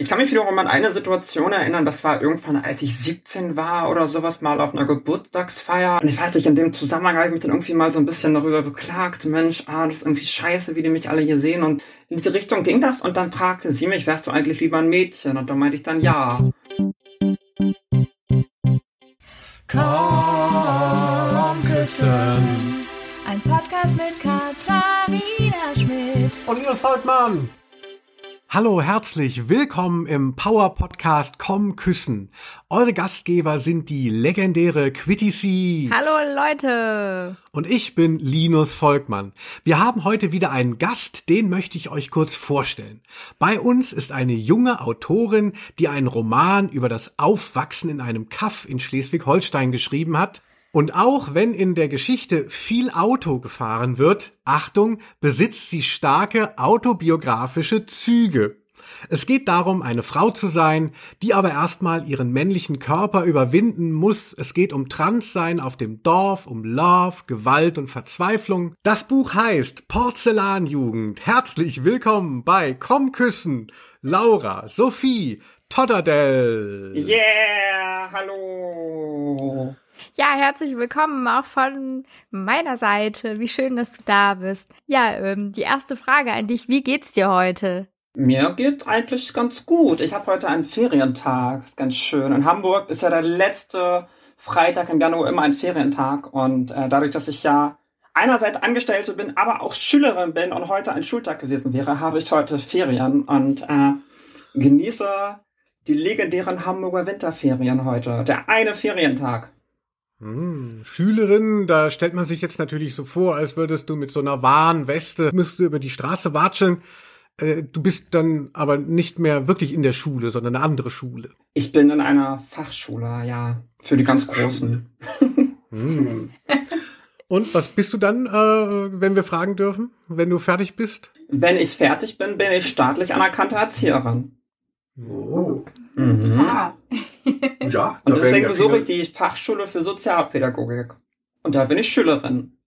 [0.00, 3.90] Ich kann mich wiederum an eine Situation erinnern, das war irgendwann, als ich 17 war
[3.90, 5.98] oder sowas, mal auf einer Geburtstagsfeier.
[6.00, 8.06] Und ich weiß nicht, in dem Zusammenhang habe ich mich dann irgendwie mal so ein
[8.06, 9.24] bisschen darüber beklagt.
[9.24, 11.64] Mensch, ah, das ist irgendwie scheiße, wie die mich alle hier sehen.
[11.64, 13.00] Und in diese Richtung ging das.
[13.00, 15.36] Und dann fragte sie mich, wärst du eigentlich lieber ein Mädchen?
[15.36, 16.38] Und dann meinte ich dann ja.
[19.66, 19.82] Komm
[21.66, 22.86] küssen.
[23.26, 26.30] Ein Podcast mit Katharina Schmidt.
[26.46, 27.50] Und Linus Volkmann.
[28.50, 32.30] Hallo, herzlich willkommen im Power Podcast Komm Küssen.
[32.70, 35.90] Eure Gastgeber sind die legendäre Quitty C.
[35.92, 37.36] Hallo Leute.
[37.52, 39.34] Und ich bin Linus Volkmann.
[39.64, 43.02] Wir haben heute wieder einen Gast, den möchte ich euch kurz vorstellen.
[43.38, 48.66] Bei uns ist eine junge Autorin, die einen Roman über das Aufwachsen in einem Kaff
[48.66, 50.40] in Schleswig-Holstein geschrieben hat.
[50.78, 57.84] Und auch wenn in der Geschichte viel Auto gefahren wird, Achtung, besitzt sie starke autobiografische
[57.84, 58.58] Züge.
[59.08, 64.32] Es geht darum, eine Frau zu sein, die aber erstmal ihren männlichen Körper überwinden muss.
[64.32, 68.76] Es geht um Transsein auf dem Dorf, um Love, Gewalt und Verzweiflung.
[68.84, 71.26] Das Buch heißt Porzellanjugend.
[71.26, 76.92] Herzlich willkommen bei Komm küssen, Laura, Sophie, Todderdell.
[76.94, 79.74] Yeah, hallo.
[80.16, 83.34] Ja, herzlich willkommen auch von meiner Seite.
[83.38, 84.70] Wie schön, dass du da bist.
[84.86, 86.68] Ja, ähm, die erste Frage an dich.
[86.68, 87.88] Wie geht's dir heute?
[88.14, 90.00] Mir geht eigentlich ganz gut.
[90.00, 91.62] Ich habe heute einen Ferientag.
[91.76, 92.32] Ganz schön.
[92.32, 96.32] In Hamburg ist ja der letzte Freitag im Januar immer ein Ferientag.
[96.32, 97.78] Und äh, dadurch, dass ich ja
[98.14, 102.30] einerseits Angestellte bin, aber auch Schülerin bin und heute ein Schultag gewesen wäre, habe ich
[102.32, 103.92] heute Ferien und äh,
[104.54, 105.38] genieße
[105.86, 108.24] die legendären Hamburger Winterferien heute.
[108.24, 109.50] Der eine Ferientag.
[110.20, 114.20] Hm, Schülerin, da stellt man sich jetzt natürlich so vor, als würdest du mit so
[114.20, 116.82] einer Warnweste, müsst du über die Straße watscheln.
[117.36, 121.30] Äh, du bist dann aber nicht mehr wirklich in der Schule, sondern eine andere Schule.
[121.54, 124.86] Ich bin in einer Fachschule, ja, für die ganz Großen.
[125.70, 126.30] Hm.
[127.28, 131.10] Und was bist du dann, äh, wenn wir fragen dürfen, wenn du fertig bist?
[131.28, 134.38] Wenn ich fertig bin, bin ich staatlich anerkannte Erzieherin.
[134.98, 135.62] Oh.
[135.94, 136.40] Mhm.
[136.40, 136.77] Ah.
[137.68, 140.94] Ja, Und deswegen ja besuche ich die Fachschule für Sozialpädagogik.
[141.42, 142.58] Und da bin ich Schülerin.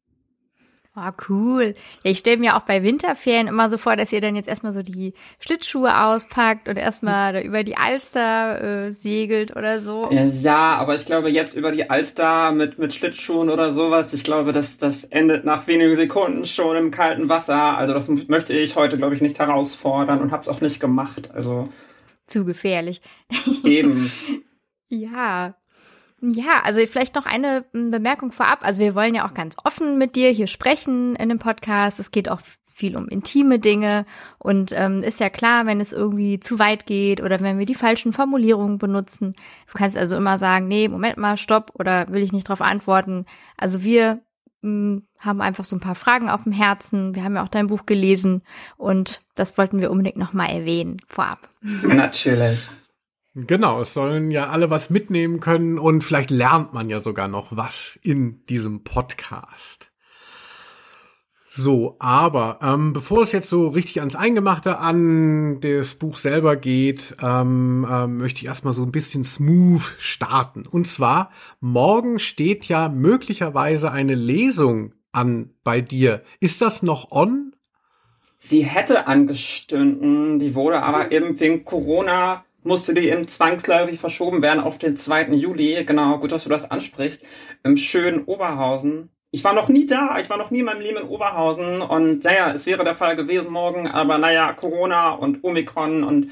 [0.93, 1.73] Oh, cool.
[2.03, 4.73] Ja, ich stelle mir auch bei Winterferien immer so vor, dass ihr dann jetzt erstmal
[4.73, 10.09] so die Schlittschuhe auspackt und erstmal da über die Alster äh, segelt oder so.
[10.11, 14.25] Ja, ja, aber ich glaube jetzt über die Alster mit, mit Schlittschuhen oder sowas, ich
[14.25, 17.77] glaube, das, das endet nach wenigen Sekunden schon im kalten Wasser.
[17.77, 21.29] Also das möchte ich heute, glaube ich, nicht herausfordern und habe es auch nicht gemacht.
[21.33, 21.69] Also
[22.31, 23.01] Zu gefährlich.
[23.63, 24.11] eben.
[24.93, 25.55] Ja.
[26.19, 28.65] Ja, also vielleicht noch eine m, Bemerkung vorab.
[28.65, 31.97] Also wir wollen ja auch ganz offen mit dir hier sprechen in dem Podcast.
[31.97, 32.41] Es geht auch
[32.73, 34.05] viel um intime Dinge
[34.37, 37.75] und ähm, ist ja klar, wenn es irgendwie zu weit geht oder wenn wir die
[37.75, 39.33] falschen Formulierungen benutzen.
[39.71, 43.25] Du kannst also immer sagen, nee, Moment mal, stopp oder will ich nicht darauf antworten.
[43.55, 44.21] Also wir
[44.63, 47.15] m, haben einfach so ein paar Fragen auf dem Herzen.
[47.15, 48.41] Wir haben ja auch dein Buch gelesen
[48.77, 51.49] und das wollten wir unbedingt nochmal erwähnen vorab.
[51.61, 52.67] Natürlich.
[53.33, 57.55] Genau, es sollen ja alle was mitnehmen können und vielleicht lernt man ja sogar noch
[57.55, 59.90] was in diesem Podcast.
[61.53, 67.17] So, aber ähm, bevor es jetzt so richtig ans Eingemachte an das Buch selber geht,
[67.21, 70.65] ähm, ähm, möchte ich erstmal so ein bisschen smooth starten.
[70.65, 71.29] Und zwar,
[71.59, 76.23] morgen steht ja möglicherweise eine Lesung an bei dir.
[76.39, 77.53] Ist das noch on?
[78.37, 84.63] Sie hätte angestünden, die wurde aber eben wegen Corona musste die eben zwangsläufig verschoben werden
[84.63, 85.33] auf den 2.
[85.33, 85.83] Juli.
[85.83, 87.21] Genau, gut, dass du das ansprichst.
[87.63, 89.09] Im schönen Oberhausen.
[89.33, 92.23] Ich war noch nie da, ich war noch nie in meinem Leben in Oberhausen und
[92.25, 96.31] naja, es wäre der Fall gewesen morgen, aber naja, Corona und Omikron und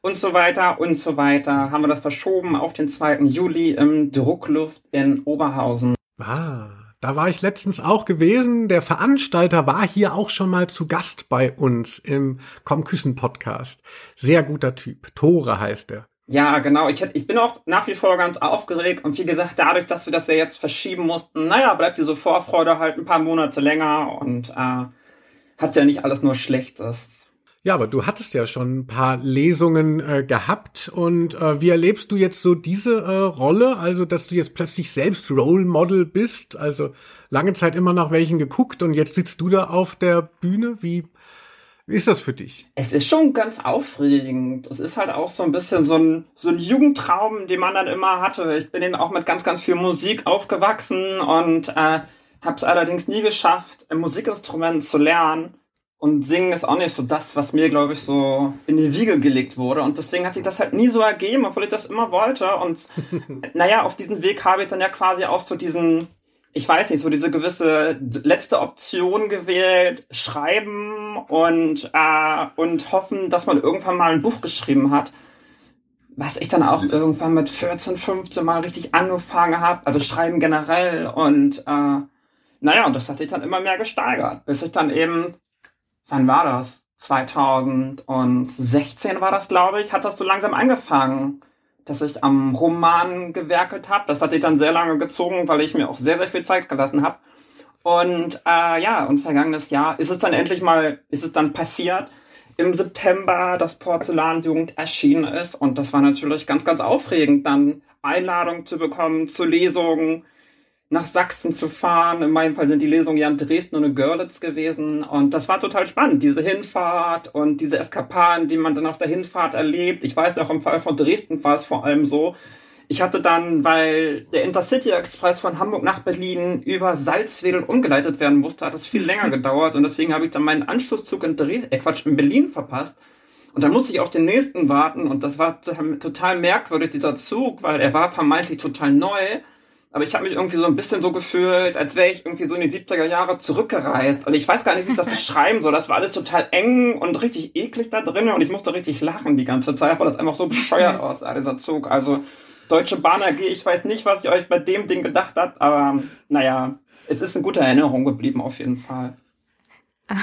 [0.00, 3.22] und so weiter und so weiter haben wir das verschoben auf den 2.
[3.22, 5.96] Juli im Druckluft in Oberhausen.
[6.20, 6.68] Ah,
[7.00, 8.68] da war ich letztens auch gewesen.
[8.68, 13.82] Der Veranstalter war hier auch schon mal zu Gast bei uns im Komm Küssen Podcast.
[14.14, 15.12] Sehr guter Typ.
[15.16, 16.06] Tore heißt er.
[16.28, 16.88] Ja, genau.
[16.88, 20.12] Ich, ich bin auch nach wie vor ganz aufgeregt und wie gesagt, dadurch, dass wir
[20.12, 24.50] das ja jetzt verschieben mussten, naja, bleibt diese Vorfreude halt ein paar Monate länger und
[24.50, 24.86] äh,
[25.58, 27.26] hat ja nicht alles nur Schlechtes.
[27.62, 32.12] Ja, aber du hattest ja schon ein paar Lesungen äh, gehabt und äh, wie erlebst
[32.12, 33.76] du jetzt so diese äh, Rolle?
[33.78, 36.90] Also, dass du jetzt plötzlich selbst Role Model bist, also
[37.28, 40.76] lange Zeit immer nach welchen geguckt und jetzt sitzt du da auf der Bühne.
[40.80, 41.08] Wie,
[41.86, 42.66] wie ist das für dich?
[42.74, 44.66] Es ist schon ganz aufregend.
[44.66, 47.86] Es ist halt auch so ein bisschen so ein, so ein Jugendtraum, den man dann
[47.86, 48.56] immer hatte.
[48.58, 52.00] Ich bin eben auch mit ganz, ganz viel Musik aufgewachsen und äh,
[52.42, 55.54] habe es allerdings nie geschafft, ein Musikinstrument zu lernen.
[55.98, 59.18] Und singen ist auch nicht so das, was mir, glaube ich, so in die Wiege
[59.18, 59.82] gelegt wurde.
[59.82, 62.56] Und deswegen hat sich das halt nie so ergeben, obwohl ich das immer wollte.
[62.56, 62.80] Und
[63.54, 66.08] naja, auf diesem Weg habe ich dann ja quasi auch so diesen,
[66.56, 73.46] ich weiß nicht, so diese gewisse letzte Option gewählt, schreiben und, äh, und hoffen, dass
[73.46, 75.12] man irgendwann mal ein Buch geschrieben hat.
[76.16, 81.06] Was ich dann auch irgendwann mit 14, 15 mal richtig angefangen habe, also schreiben generell.
[81.08, 82.00] Und äh,
[82.60, 85.34] naja, und das hat sich dann immer mehr gesteigert, bis ich dann eben
[86.08, 86.82] wann war das?
[86.98, 91.42] 2016 war das, glaube ich, hat das so langsam angefangen,
[91.86, 94.04] dass ich am Roman gewerkelt habe.
[94.08, 96.68] Das hat sich dann sehr lange gezogen, weil ich mir auch sehr, sehr viel Zeit
[96.68, 97.16] gelassen habe.
[97.82, 102.08] Und äh, ja, und vergangenes Jahr ist es dann endlich mal, ist es dann passiert,
[102.56, 105.54] im September das Porzellanjugend erschienen ist.
[105.54, 110.24] Und das war natürlich ganz, ganz aufregend, dann Einladungen zu bekommen zu Lesungen,
[110.88, 112.22] nach Sachsen zu fahren.
[112.22, 115.02] In meinem Fall sind die Lesungen ja in Dresden und in Görlitz gewesen.
[115.02, 119.08] Und das war total spannend, diese Hinfahrt und diese Eskapaden, die man dann auf der
[119.08, 120.04] Hinfahrt erlebt.
[120.04, 122.36] Ich weiß noch, im Fall von Dresden war es vor allem so.
[122.88, 128.38] Ich hatte dann, weil der Intercity Express von Hamburg nach Berlin über Salzwedel umgeleitet werden
[128.38, 131.72] musste, hat es viel länger gedauert und deswegen habe ich dann meinen Anschlusszug in Dresden,
[131.72, 132.94] äh Quatsch, in Berlin verpasst.
[133.54, 137.64] Und dann musste ich auf den nächsten warten und das war total merkwürdig, dieser Zug,
[137.64, 139.40] weil er war vermeintlich total neu
[139.96, 142.54] aber ich habe mich irgendwie so ein bisschen so gefühlt, als wäre ich irgendwie so
[142.54, 144.26] in die 70er Jahre zurückgereist.
[144.26, 145.72] Und ich weiß gar nicht, wie ich das beschreiben soll.
[145.72, 149.38] Das war alles total eng und richtig eklig da drin und ich musste richtig lachen
[149.38, 151.90] die ganze Zeit, weil das einfach so bescheuert aussah, dieser Zug.
[151.90, 152.22] Also
[152.68, 156.02] Deutsche Bahn AG, ich weiß nicht, was ihr euch bei dem Ding gedacht habt, aber
[156.28, 156.78] naja,
[157.08, 159.16] es ist eine gute Erinnerung geblieben auf jeden Fall.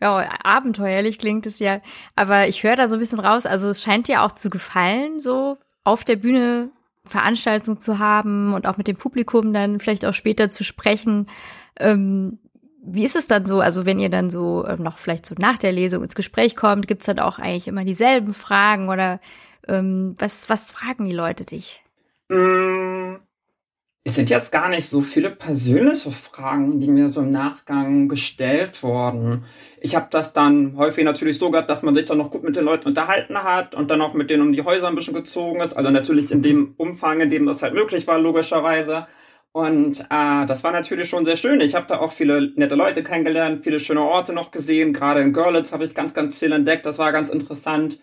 [0.00, 1.80] ja, abenteuerlich klingt es ja.
[2.16, 5.20] Aber ich höre da so ein bisschen raus, also es scheint dir auch zu gefallen,
[5.20, 6.72] so auf der Bühne
[7.04, 11.24] Veranstaltung zu haben und auch mit dem Publikum dann vielleicht auch später zu sprechen.
[11.78, 12.38] Ähm,
[12.82, 13.60] wie ist es dann so?
[13.60, 16.88] Also wenn ihr dann so äh, noch vielleicht so nach der Lesung ins Gespräch kommt,
[16.88, 19.20] gibt's dann auch eigentlich immer dieselben Fragen oder
[19.68, 21.82] ähm, was, was fragen die Leute dich?
[22.28, 23.16] Mm,
[24.02, 28.82] es sind jetzt gar nicht so viele persönliche Fragen, die mir so im Nachgang gestellt
[28.82, 29.44] wurden.
[29.78, 32.56] Ich habe das dann häufig natürlich so gehabt, dass man sich dann noch gut mit
[32.56, 35.60] den Leuten unterhalten hat und dann auch mit denen um die Häuser ein bisschen gezogen
[35.60, 35.74] ist.
[35.76, 39.06] Also natürlich in dem Umfang, in dem das halt möglich war, logischerweise.
[39.52, 41.60] Und äh, das war natürlich schon sehr schön.
[41.60, 44.94] Ich habe da auch viele nette Leute kennengelernt, viele schöne Orte noch gesehen.
[44.94, 46.86] Gerade in Görlitz habe ich ganz, ganz viel entdeckt.
[46.86, 47.98] Das war ganz interessant.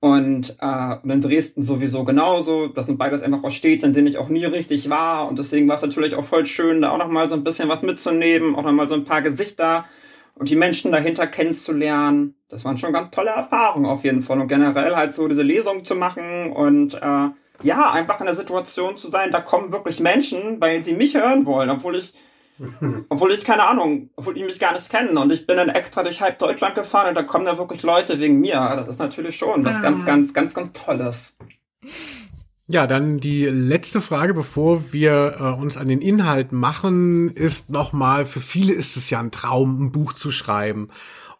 [0.00, 2.68] Und, äh, und in Dresden sowieso genauso.
[2.68, 5.28] Das sind beides einfach auch Städte, in denen ich auch nie richtig war.
[5.28, 7.82] Und deswegen war es natürlich auch voll schön, da auch nochmal so ein bisschen was
[7.82, 9.84] mitzunehmen, auch nochmal so ein paar Gesichter
[10.38, 12.34] und die Menschen dahinter kennenzulernen.
[12.48, 14.40] Das waren schon ganz tolle Erfahrungen auf jeden Fall.
[14.40, 17.28] Und generell halt so diese Lesung zu machen und äh,
[17.62, 21.44] ja, einfach in der Situation zu sein, da kommen wirklich Menschen, weil sie mich hören
[21.44, 22.14] wollen, obwohl ich
[23.08, 25.16] obwohl ich keine Ahnung, obwohl die mich gar nicht kennen.
[25.16, 28.18] Und ich bin dann extra durch halb Deutschland gefahren und da kommen da wirklich Leute
[28.20, 28.74] wegen mir.
[28.76, 29.80] Das ist natürlich schon was ah.
[29.80, 31.36] ganz, ganz, ganz, ganz Tolles.
[32.70, 38.26] Ja, dann die letzte Frage, bevor wir äh, uns an den Inhalt machen, ist nochmal,
[38.26, 40.90] für viele ist es ja ein Traum, ein Buch zu schreiben.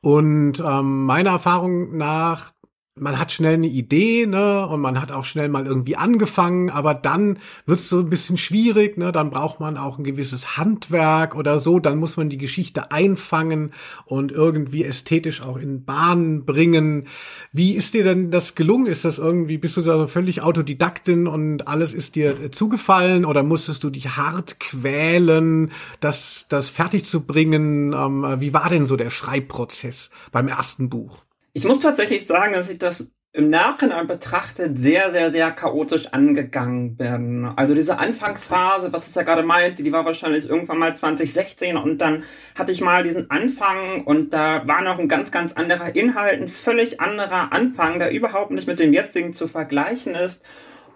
[0.00, 2.52] Und ähm, meiner Erfahrung nach
[3.00, 6.94] man hat schnell eine Idee, ne, und man hat auch schnell mal irgendwie angefangen, aber
[6.94, 11.34] dann wird es so ein bisschen schwierig, ne, dann braucht man auch ein gewisses Handwerk
[11.34, 13.72] oder so, dann muss man die Geschichte einfangen
[14.06, 17.06] und irgendwie ästhetisch auch in Bahnen bringen.
[17.52, 18.86] Wie ist dir denn das gelungen?
[18.86, 23.84] Ist das irgendwie, bist du da völlig Autodidaktin und alles ist dir zugefallen oder musstest
[23.84, 27.92] du dich hart quälen, das, das fertig zu bringen?
[27.92, 31.27] Ähm, wie war denn so der Schreibprozess beim ersten Buch?
[31.52, 36.96] Ich muss tatsächlich sagen, dass ich das im Nachhinein betrachtet sehr, sehr, sehr chaotisch angegangen
[36.96, 37.44] bin.
[37.56, 41.98] Also diese Anfangsphase, was ich ja gerade meinte, die war wahrscheinlich irgendwann mal 2016 und
[41.98, 42.24] dann
[42.58, 46.48] hatte ich mal diesen Anfang und da war noch ein ganz, ganz anderer Inhalt, ein
[46.48, 50.42] völlig anderer Anfang, der überhaupt nicht mit dem jetzigen zu vergleichen ist.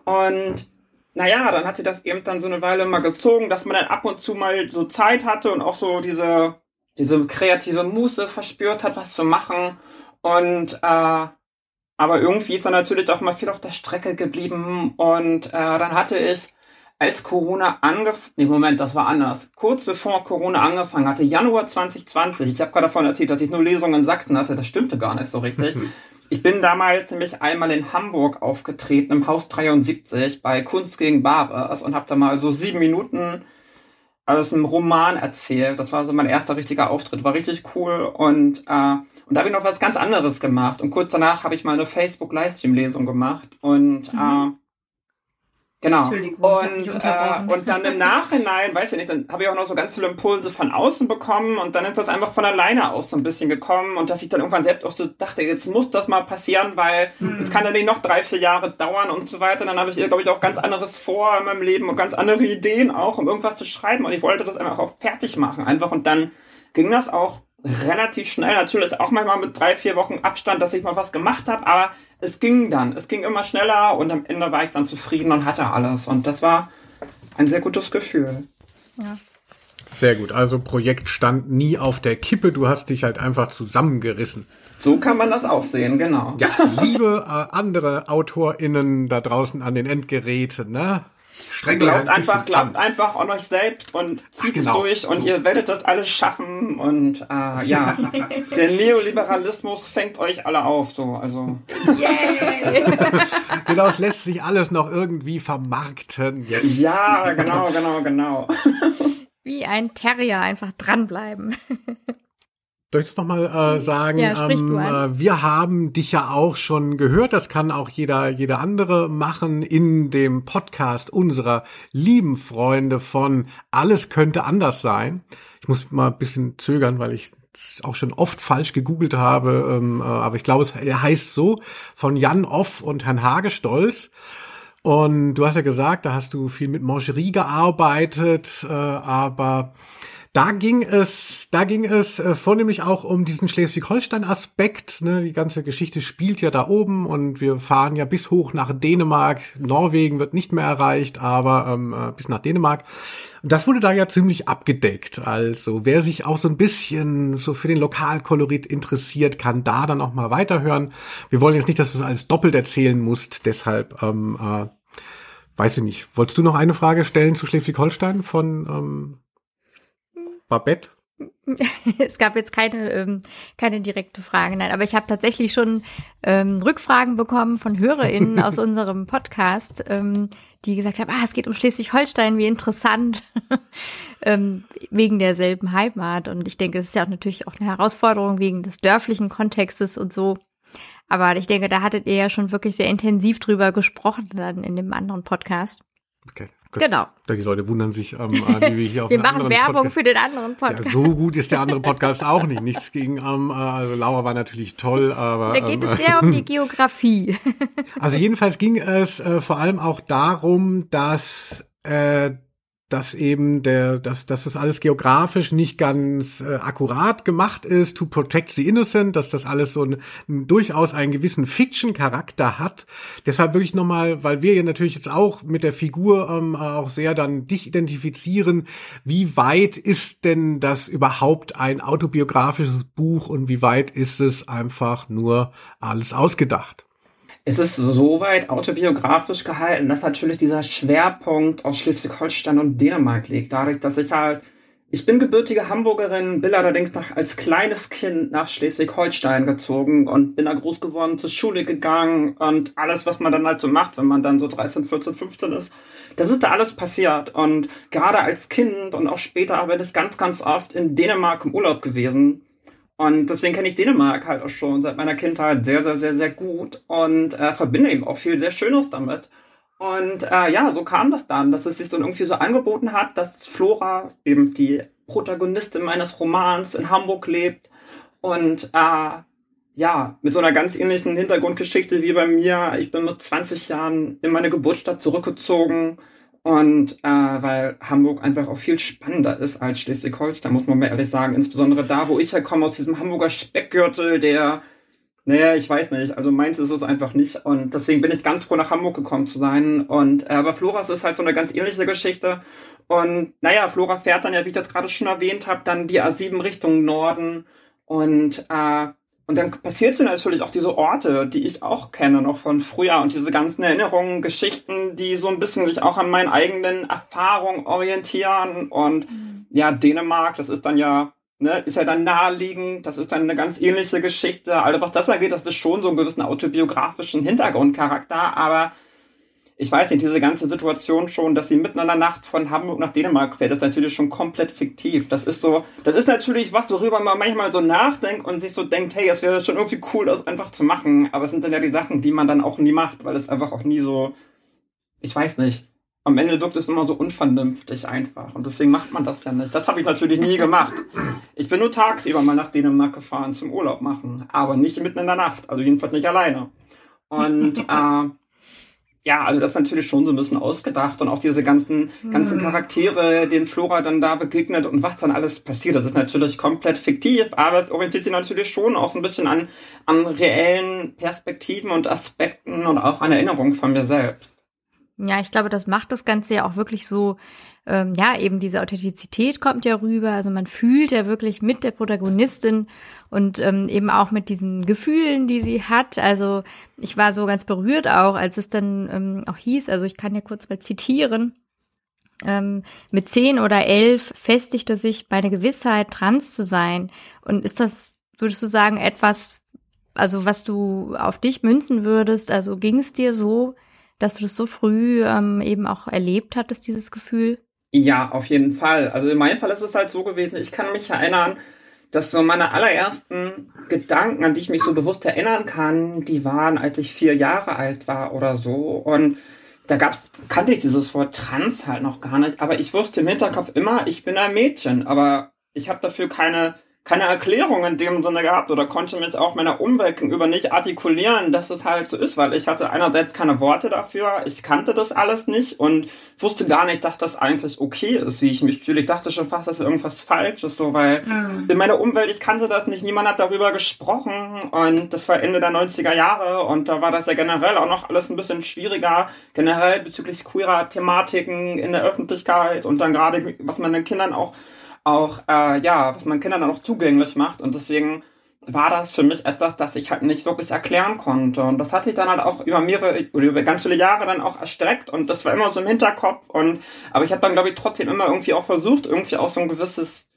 [0.04, 0.68] Und
[1.14, 3.86] naja, dann hat sich das eben dann so eine Weile mal gezogen, dass man dann
[3.86, 6.56] ab und zu mal so Zeit hatte und auch so diese,
[6.96, 9.76] diese kreative Muße verspürt hat, was zu machen.
[10.22, 11.26] Und äh,
[12.02, 14.94] aber irgendwie ist er natürlich auch mal viel auf der Strecke geblieben.
[14.96, 16.52] Und äh, dann hatte ich,
[16.98, 19.48] als Corona angefangen, nee, Moment, das war anders.
[19.56, 23.62] Kurz bevor Corona angefangen hatte, Januar 2020, ich habe gerade davon erzählt, dass ich nur
[23.62, 25.76] Lesungen in Sachsen hatte, das stimmte gar nicht so richtig.
[26.28, 31.82] Ich bin damals nämlich einmal in Hamburg aufgetreten, im Haus 73, bei Kunst gegen Barbers
[31.82, 33.44] und habe da mal so sieben Minuten
[34.24, 35.78] aus einem Roman erzählt.
[35.78, 38.96] Das war so mein erster richtiger Auftritt, war richtig cool und äh,
[39.32, 41.72] und da habe ich noch was ganz anderes gemacht und kurz danach habe ich mal
[41.72, 44.18] eine Facebook Livestream Lesung gemacht und mhm.
[44.18, 44.50] äh,
[45.80, 46.04] Genau.
[46.04, 49.74] Und, äh, und dann im Nachhinein, weiß ich nicht, dann habe ich auch noch so
[49.74, 53.16] ganz viele Impulse von außen bekommen und dann ist das einfach von alleine aus so
[53.16, 56.08] ein bisschen gekommen und dass ich dann irgendwann selbst auch so dachte, jetzt muss das
[56.08, 57.38] mal passieren, weil Hm.
[57.40, 59.64] es kann ja nicht noch drei, vier Jahre dauern und so weiter.
[59.64, 62.44] Dann habe ich, glaube ich, auch ganz anderes vor in meinem Leben und ganz andere
[62.44, 65.90] Ideen auch, um irgendwas zu schreiben und ich wollte das einfach auch fertig machen einfach
[65.90, 66.32] und dann
[66.74, 70.82] ging das auch relativ schnell, natürlich auch manchmal mit drei, vier Wochen Abstand, dass ich
[70.82, 71.90] mal was gemacht habe, aber
[72.20, 72.96] es ging dann.
[72.96, 76.06] Es ging immer schneller und am Ende war ich dann zufrieden und hatte alles.
[76.06, 76.70] Und das war
[77.36, 78.44] ein sehr gutes Gefühl.
[79.98, 80.32] Sehr gut.
[80.32, 82.52] Also Projekt stand nie auf der Kippe.
[82.52, 84.46] Du hast dich halt einfach zusammengerissen.
[84.78, 86.36] So kann man das auch sehen, genau.
[86.38, 86.48] Ja,
[86.82, 91.04] liebe äh, andere AutorInnen da draußen an den Endgeräten, ne?
[91.50, 92.76] Strengt euch Glaubt ein einfach, glaubt an.
[92.76, 94.80] einfach an euch selbst und zieht es genau.
[94.82, 95.26] durch und So.
[95.28, 97.94] ihr werdet das alles schaffen und äh, ja,
[98.56, 101.58] der Neoliberalismus fängt euch alle auf, so, also.
[101.96, 102.84] Yay!
[103.66, 106.78] Genau, es lässt sich alles noch irgendwie vermarkten jetzt.
[106.78, 108.48] Ja, genau, genau, genau.
[109.44, 111.56] Wie ein Terrier einfach dranbleiben.
[112.92, 114.18] Soll ich das nochmal äh, sagen?
[114.18, 115.14] Ja, an.
[115.14, 119.62] äh, wir haben dich ja auch schon gehört, das kann auch jeder, jeder andere machen,
[119.62, 125.22] in dem Podcast unserer lieben Freunde von Alles könnte anders sein.
[125.62, 129.74] Ich muss mal ein bisschen zögern, weil ich es auch schon oft falsch gegoogelt habe,
[129.74, 131.62] ähm, äh, aber ich glaube, es heißt so,
[131.94, 134.10] von Jan Off und Herrn Hagestolz.
[134.82, 139.72] Und du hast ja gesagt, da hast du viel mit Mangerie gearbeitet, äh, aber
[140.32, 145.02] da ging es, da ging es äh, vornehmlich auch um diesen Schleswig-Holstein-Aspekt.
[145.02, 145.20] Ne?
[145.20, 149.42] Die ganze Geschichte spielt ja da oben und wir fahren ja bis hoch nach Dänemark.
[149.58, 152.84] Norwegen wird nicht mehr erreicht, aber ähm, äh, bis nach Dänemark.
[153.42, 155.18] Das wurde da ja ziemlich abgedeckt.
[155.18, 160.00] Also wer sich auch so ein bisschen so für den Lokalkolorit interessiert, kann da dann
[160.00, 160.94] auch mal weiterhören.
[161.28, 163.44] Wir wollen jetzt nicht, dass du es alles doppelt erzählen musst.
[163.44, 164.66] Deshalb, ähm, äh,
[165.56, 166.08] weiß ich nicht.
[166.16, 169.21] Wolltest du noch eine Frage stellen zu Schleswig-Holstein von ähm,
[170.52, 170.90] Babette?
[171.98, 173.22] es gab jetzt keine, ähm,
[173.56, 175.82] keine direkte Frage, nein, aber ich habe tatsächlich schon
[176.22, 180.28] ähm, Rückfragen bekommen von HörerInnen aus unserem Podcast, ähm,
[180.66, 183.22] die gesagt haben, ah, es geht um Schleswig-Holstein, wie interessant,
[184.22, 186.28] ähm, wegen derselben Heimat.
[186.28, 189.96] Und ich denke, das ist ja auch natürlich auch eine Herausforderung wegen des dörflichen Kontextes
[189.96, 190.36] und so.
[191.08, 194.76] Aber ich denke, da hattet ihr ja schon wirklich sehr intensiv drüber gesprochen dann in
[194.76, 195.82] dem anderen Podcast.
[196.28, 196.48] Okay.
[196.80, 197.06] Genau.
[197.28, 200.02] Die Leute wundern sich, ähm, äh, wie wir hier auf Wir machen Werbung Podcast für
[200.02, 200.90] den anderen Ja, Podcast.
[200.90, 202.62] so gut ist der andere Podcast auch nicht.
[202.62, 205.52] Nichts gegen, ähm, äh, also Laura war natürlich toll, aber.
[205.52, 207.36] da geht ähm, es sehr um die Geografie.
[208.00, 212.30] Also jedenfalls ging es äh, vor allem auch darum, dass äh,
[212.92, 218.06] dass eben der, dass, dass das alles geografisch nicht ganz äh, akkurat gemacht ist, to
[218.06, 219.96] protect the innocent, dass das alles so ein,
[220.28, 222.86] ein, durchaus einen gewissen Fiction-Charakter hat.
[223.24, 227.14] Deshalb wirklich nochmal, weil wir ja natürlich jetzt auch mit der Figur ähm, auch sehr
[227.14, 228.66] dann dich identifizieren,
[229.04, 235.08] wie weit ist denn das überhaupt ein autobiografisches Buch und wie weit ist es einfach
[235.08, 236.84] nur alles ausgedacht?
[237.44, 243.52] Es ist soweit autobiografisch gehalten, dass natürlich dieser Schwerpunkt auf Schleswig-Holstein und Dänemark liegt.
[243.52, 244.44] Dadurch, dass ich halt,
[244.92, 250.44] ich bin gebürtige Hamburgerin, bin allerdings nach, als kleines Kind nach Schleswig-Holstein gezogen und bin
[250.44, 254.06] da groß geworden, zur Schule gegangen und alles, was man dann halt so macht, wenn
[254.06, 255.72] man dann so 13, 14, 15 ist.
[256.14, 260.16] Das ist da alles passiert und gerade als Kind und auch später bin ich ganz,
[260.16, 262.42] ganz oft in Dänemark im Urlaub gewesen.
[262.96, 266.30] Und deswegen kenne ich Dänemark halt auch schon seit meiner Kindheit sehr, sehr, sehr, sehr
[266.30, 269.28] gut und äh, verbinde eben auch viel sehr Schönes damit.
[269.78, 273.18] Und äh, ja, so kam das dann, dass es sich dann irgendwie so angeboten hat,
[273.18, 277.68] dass Flora, eben die Protagonistin meines Romans, in Hamburg lebt
[278.20, 279.22] und äh,
[279.74, 282.74] ja, mit so einer ganz ähnlichen Hintergrundgeschichte wie bei mir.
[282.78, 285.96] Ich bin mit 20 Jahren in meine Geburtsstadt zurückgezogen
[286.42, 291.08] und äh, weil Hamburg einfach auch viel spannender ist als Schleswig-Holstein, muss man mir ehrlich
[291.08, 291.34] sagen.
[291.34, 294.62] Insbesondere da, wo ich herkomme, aus diesem Hamburger Speckgürtel, der,
[295.24, 297.36] naja, ich weiß nicht, also meins ist es einfach nicht.
[297.46, 299.82] Und deswegen bin ich ganz froh, nach Hamburg gekommen zu sein.
[299.82, 302.40] Und äh, aber Floras ist halt so eine ganz ähnliche Geschichte.
[302.88, 306.02] Und naja, Flora fährt dann ja, wie ich das gerade schon erwähnt habe, dann die
[306.02, 307.46] A7 Richtung Norden.
[307.84, 308.88] Und äh,
[309.32, 313.00] und dann passiert sind natürlich auch diese Orte, die ich auch kenne noch von früher
[313.00, 317.64] und diese ganzen Erinnerungen, Geschichten, die so ein bisschen sich auch an meinen eigenen Erfahrungen
[317.64, 318.68] orientieren.
[318.68, 319.06] Und
[319.48, 323.34] ja, Dänemark, das ist dann ja, ne, ist ja dann naheliegend, das ist dann eine
[323.34, 324.62] ganz ähnliche Geschichte.
[324.62, 328.72] Also was das angeht, das ist schon so einen gewissen autobiografischen Hintergrundcharakter, aber
[329.62, 332.80] ich weiß nicht, diese ganze Situation schon, dass sie mitten in der Nacht von Hamburg
[332.80, 335.06] nach Dänemark fährt, ist natürlich schon komplett fiktiv.
[335.06, 338.64] Das ist so, das ist natürlich was, worüber man manchmal so nachdenkt und sich so
[338.64, 341.10] denkt, hey, es wäre schon irgendwie cool, das einfach zu machen.
[341.12, 343.28] Aber es sind dann ja die Sachen, die man dann auch nie macht, weil es
[343.28, 344.14] einfach auch nie so,
[345.00, 345.68] ich weiß nicht,
[346.02, 348.34] am Ende wirkt es immer so unvernünftig einfach.
[348.34, 349.54] Und deswegen macht man das ja nicht.
[349.54, 350.74] Das habe ich natürlich nie gemacht.
[351.36, 355.06] Ich bin nur tagsüber mal nach Dänemark gefahren zum Urlaub machen, aber nicht mitten in
[355.06, 355.48] der Nacht.
[355.48, 356.50] Also jedenfalls nicht alleine.
[357.08, 358.10] Und äh,
[359.04, 362.38] ja, also das ist natürlich schon so ein bisschen ausgedacht und auch diese ganzen, ganzen
[362.38, 362.44] hm.
[362.44, 365.74] Charaktere, denen Flora dann da begegnet und was dann alles passiert.
[365.74, 369.26] Das ist natürlich komplett fiktiv, aber es orientiert sich natürlich schon auch so ein bisschen
[369.26, 369.48] an,
[369.86, 374.34] an reellen Perspektiven und Aspekten und auch an Erinnerungen von mir selbst.
[374.98, 377.16] Ja, ich glaube, das macht das Ganze ja auch wirklich so,
[377.64, 380.12] ähm, ja, eben diese Authentizität kommt ja rüber.
[380.12, 382.66] Also man fühlt ja wirklich mit der Protagonistin
[383.08, 385.98] und ähm, eben auch mit diesen Gefühlen, die sie hat.
[385.98, 386.42] Also
[386.76, 390.14] ich war so ganz berührt auch, als es dann ähm, auch hieß, also ich kann
[390.14, 391.34] ja kurz mal zitieren.
[392.24, 396.90] Ähm, mit zehn oder elf festigte sich meine Gewissheit, trans zu sein.
[397.22, 399.34] Und ist das, würdest du sagen, etwas,
[399.94, 402.30] also was du auf dich münzen würdest?
[402.30, 403.54] Also ging es dir so,
[404.02, 407.38] dass du das so früh ähm, eben auch erlebt hattest, dieses Gefühl?
[407.72, 408.88] Ja, auf jeden Fall.
[408.88, 411.38] Also in meinem Fall ist es halt so gewesen, ich kann mich erinnern,
[411.90, 416.58] dass so meine allerersten Gedanken, an die ich mich so bewusst erinnern kann, die waren,
[416.58, 418.54] als ich vier Jahre alt war oder so.
[418.54, 419.18] Und
[419.66, 423.06] da gab's, kannte ich dieses Wort Trans halt noch gar nicht, aber ich wusste im
[423.06, 428.02] Hinterkopf immer, ich bin ein Mädchen, aber ich habe dafür keine keine Erklärung in dem
[428.02, 431.96] Sinne gehabt oder konnte mit auch meiner Umwelt gegenüber nicht artikulieren, dass es halt so
[431.96, 436.44] ist, weil ich hatte einerseits keine Worte dafür, ich kannte das alles nicht und wusste
[436.44, 438.80] gar nicht, dass das eigentlich okay ist, wie ich mich fühle.
[438.80, 441.46] Ich dachte schon fast, dass irgendwas falsch ist, so, weil mhm.
[441.48, 445.38] in meiner Umwelt, ich kannte das nicht, niemand hat darüber gesprochen und das war Ende
[445.38, 449.08] der 90er Jahre und da war das ja generell auch noch alles ein bisschen schwieriger,
[449.34, 454.34] generell bezüglich queerer Thematiken in der Öffentlichkeit und dann gerade, was man den Kindern auch
[454.84, 457.40] auch, äh, ja, was man Kindern dann auch zugänglich macht.
[457.40, 458.02] Und deswegen
[458.46, 461.42] war das für mich etwas, das ich halt nicht wirklich erklären konnte.
[461.42, 464.20] Und das hat sich dann halt auch über mehrere oder über ganz viele Jahre dann
[464.20, 466.28] auch erstreckt und das war immer so im Hinterkopf.
[466.28, 469.40] Und aber ich habe dann, glaube ich, trotzdem immer irgendwie auch versucht, irgendwie auch so
[469.40, 470.08] ein gewisses,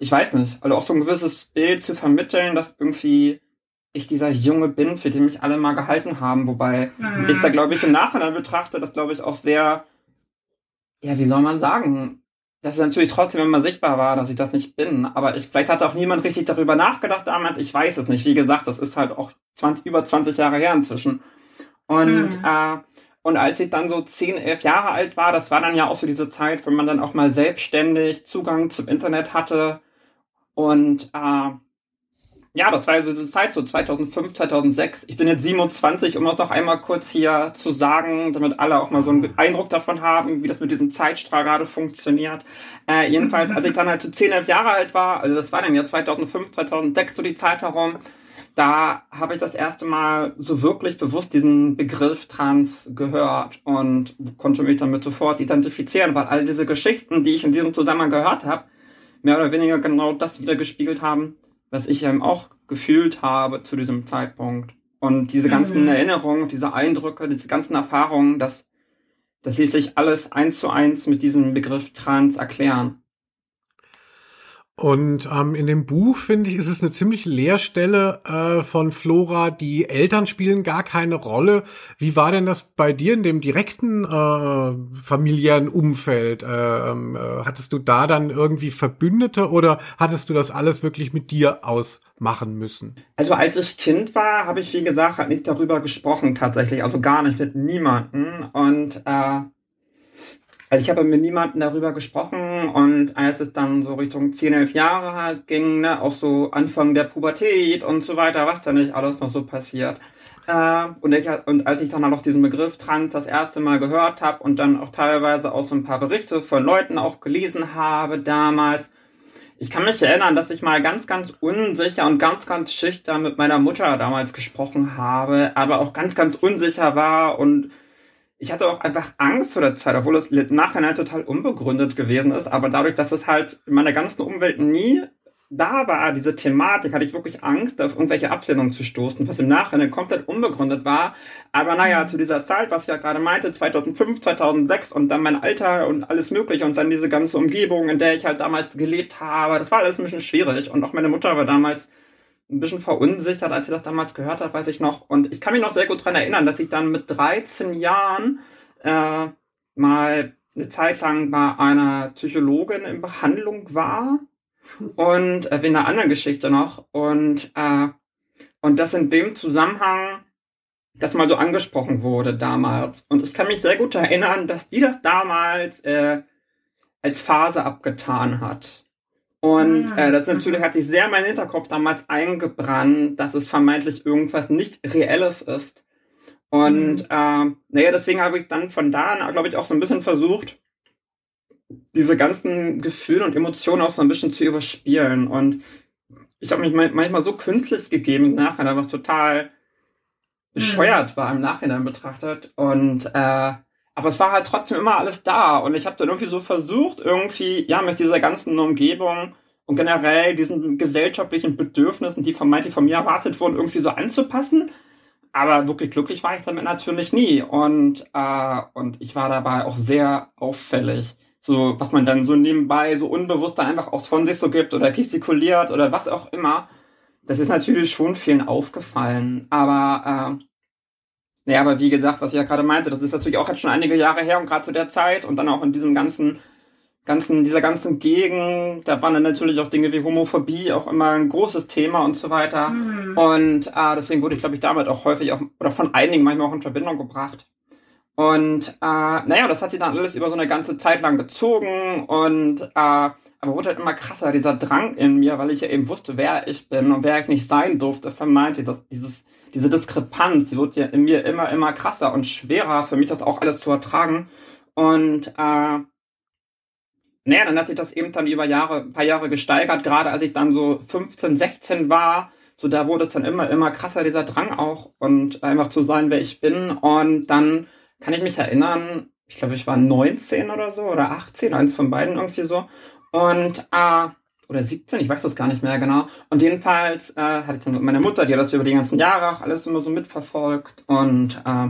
[0.00, 3.40] ich weiß nicht, also auch so ein gewisses Bild zu vermitteln, dass irgendwie
[3.92, 6.48] ich dieser Junge bin, für den mich alle mal gehalten haben.
[6.48, 7.28] Wobei mhm.
[7.28, 9.84] ich da, glaube ich, im Nachhinein betrachte, das glaube ich auch sehr,
[11.02, 12.22] ja, wie soll man sagen,
[12.66, 15.06] dass es natürlich trotzdem immer sichtbar war, dass ich das nicht bin.
[15.06, 17.58] Aber ich, vielleicht hat auch niemand richtig darüber nachgedacht damals.
[17.58, 18.24] Ich weiß es nicht.
[18.24, 21.22] Wie gesagt, das ist halt auch 20, über 20 Jahre her inzwischen.
[21.86, 22.44] Und, mhm.
[22.44, 22.78] äh,
[23.22, 25.94] und als ich dann so 10, 11 Jahre alt war, das war dann ja auch
[25.94, 29.78] so diese Zeit, wo man dann auch mal selbstständig Zugang zum Internet hatte.
[30.54, 31.50] Und äh,
[32.56, 35.04] ja, das war diese Zeit, so 2005, 2006.
[35.08, 38.90] Ich bin jetzt 27, um das noch einmal kurz hier zu sagen, damit alle auch
[38.90, 42.46] mal so einen Eindruck davon haben, wie das mit diesem Zeitstrahl gerade funktioniert.
[42.88, 45.60] Äh, jedenfalls, als ich dann halt so 10, 11 Jahre alt war, also das war
[45.60, 47.96] dann ja 2005, 2006 so die Zeit herum,
[48.54, 54.62] da habe ich das erste Mal so wirklich bewusst diesen Begriff Trans gehört und konnte
[54.62, 58.64] mich damit sofort identifizieren, weil all diese Geschichten, die ich in diesem Zusammenhang gehört habe,
[59.20, 61.36] mehr oder weniger genau das wieder gespiegelt haben,
[61.70, 64.74] was ich eben auch gefühlt habe zu diesem Zeitpunkt.
[64.98, 65.88] Und diese ganzen mhm.
[65.88, 68.64] Erinnerungen, diese Eindrücke, diese ganzen Erfahrungen, das,
[69.42, 73.02] das ließ sich alles eins zu eins mit diesem Begriff Trans erklären.
[74.78, 79.50] Und ähm, in dem Buch, finde ich, ist es eine ziemlich Leerstelle äh, von Flora.
[79.50, 81.62] Die Eltern spielen gar keine Rolle.
[81.96, 86.42] Wie war denn das bei dir in dem direkten äh, familiären Umfeld?
[86.42, 91.14] Äh, ähm, äh, hattest du da dann irgendwie Verbündete oder hattest du das alles wirklich
[91.14, 92.96] mit dir ausmachen müssen?
[93.16, 96.82] Also als ich Kind war, habe ich, wie gesagt, nicht darüber gesprochen tatsächlich.
[96.82, 98.44] Also gar nicht mit niemanden.
[98.52, 99.40] Und äh,
[100.68, 104.72] also ich habe mit niemandem darüber gesprochen und als es dann so Richtung 10, 11
[104.72, 108.92] Jahre halt ging, ne, auch so Anfang der Pubertät und so weiter, was da nicht
[108.92, 110.00] alles noch so passiert.
[110.48, 114.20] Äh, und, ich, und als ich dann auch diesen Begriff Trans das erste Mal gehört
[114.22, 118.18] habe und dann auch teilweise auch so ein paar Berichte von Leuten auch gelesen habe
[118.18, 118.90] damals,
[119.58, 123.38] ich kann mich erinnern, dass ich mal ganz, ganz unsicher und ganz, ganz schüchtern mit
[123.38, 127.70] meiner Mutter damals gesprochen habe, aber auch ganz, ganz unsicher war und
[128.38, 132.48] ich hatte auch einfach Angst vor der Zeit, obwohl es nachher total unbegründet gewesen ist.
[132.48, 135.02] Aber dadurch, dass es halt in meiner ganzen Umwelt nie
[135.48, 139.46] da war, diese Thematik, hatte ich wirklich Angst, auf irgendwelche Ablehnungen zu stoßen, was im
[139.46, 141.14] Nachhinein komplett unbegründet war.
[141.52, 142.08] Aber naja, mhm.
[142.08, 146.10] zu dieser Zeit, was ich ja gerade meinte, 2005, 2006 und dann mein Alter und
[146.10, 149.70] alles Mögliche und dann diese ganze Umgebung, in der ich halt damals gelebt habe, das
[149.70, 150.70] war alles ein bisschen schwierig.
[150.70, 151.88] Und auch meine Mutter war damals
[152.50, 155.08] ein bisschen verunsichert, als ich das damals gehört habe, weiß ich noch.
[155.08, 158.40] Und ich kann mich noch sehr gut daran erinnern, dass ich dann mit 13 Jahren
[158.82, 159.26] äh,
[159.74, 164.20] mal eine Zeit lang bei einer Psychologin in Behandlung war.
[164.96, 166.86] Und äh, wegen einer anderen Geschichte noch.
[166.92, 167.88] Und, äh,
[168.60, 170.24] und das in dem Zusammenhang
[170.98, 173.04] das mal so angesprochen wurde damals.
[173.08, 176.22] Und ich kann mich sehr gut erinnern, dass die das damals äh,
[177.02, 178.85] als Phase abgetan hat.
[179.46, 180.08] Und ah.
[180.08, 184.50] äh, das natürlich hat sich sehr in meinen Hinterkopf damals eingebrannt, dass es vermeintlich irgendwas
[184.50, 185.84] nicht Reelles ist.
[186.50, 187.06] Und mhm.
[187.08, 190.02] äh, naja, deswegen habe ich dann von da an, glaube ich, auch so ein bisschen
[190.02, 190.58] versucht,
[191.94, 195.28] diese ganzen Gefühle und Emotionen auch so ein bisschen zu überspielen.
[195.28, 195.62] Und
[196.40, 199.50] ich habe mich manchmal so künstlich gegeben nachher, was total
[200.54, 202.52] bescheuert war im Nachhinein betrachtet.
[202.56, 203.52] Und äh,
[203.96, 205.58] aber es war halt trotzdem immer alles da.
[205.58, 210.36] Und ich habe dann irgendwie so versucht, irgendwie, ja, mit dieser ganzen Umgebung und generell
[210.36, 214.70] diesen gesellschaftlichen Bedürfnissen, die vermeintlich von mir erwartet wurden, irgendwie so anzupassen.
[215.32, 217.42] Aber wirklich glücklich war ich damit natürlich nie.
[217.42, 222.96] Und, äh, und ich war dabei auch sehr auffällig so was man dann so nebenbei
[222.98, 226.68] so unbewusst dann einfach auch von sich so gibt oder gestikuliert oder was auch immer.
[227.22, 230.44] Das ist natürlich schon vielen aufgefallen, aber äh,
[231.46, 233.70] ja, aber wie gesagt, was ich ja gerade meinte, das ist natürlich auch jetzt schon
[233.70, 236.40] einige Jahre her und gerade zu der Zeit und dann auch in diesem ganzen
[237.06, 241.28] ganzen, dieser ganzen Gegend, da waren dann natürlich auch Dinge wie Homophobie auch immer ein
[241.28, 242.70] großes Thema und so weiter.
[242.70, 243.16] Mhm.
[243.16, 246.48] Und äh, deswegen wurde ich, glaube ich, damit auch häufig auch, oder von einigen manchmal
[246.48, 247.46] auch in Verbindung gebracht.
[248.16, 252.04] Und äh, naja, das hat sich dann alles über so eine ganze Zeit lang gezogen
[252.06, 255.88] und äh, aber wurde halt immer krasser, dieser Drang in mir, weil ich ja eben
[255.88, 259.22] wusste, wer ich bin und wer ich nicht sein durfte, vermeinte, dass dieses,
[259.56, 263.22] diese Diskrepanz, die wurde ja in mir immer, immer krasser und schwerer für mich, das
[263.22, 264.28] auch alles zu ertragen.
[264.74, 265.78] Und äh,
[267.28, 270.22] naja, dann hat sich das eben dann über Jahre, ein paar Jahre gesteigert, gerade als
[270.22, 274.24] ich dann so 15, 16 war, so da wurde es dann immer, immer krasser, dieser
[274.24, 276.70] Drang auch und einfach zu sein, wer ich bin.
[276.70, 277.66] Und dann
[278.00, 281.90] kann ich mich erinnern, ich glaube, ich war 19 oder so oder 18, eins von
[281.90, 282.68] beiden irgendwie so.
[283.10, 284.08] Und, äh,
[284.48, 286.06] oder 17, ich weiß das gar nicht mehr genau.
[286.30, 289.30] Und jedenfalls äh, hatte ich dann meine Mutter, die hat das über die ganzen Jahre
[289.30, 290.84] auch alles immer so mitverfolgt.
[290.86, 291.68] Und äh,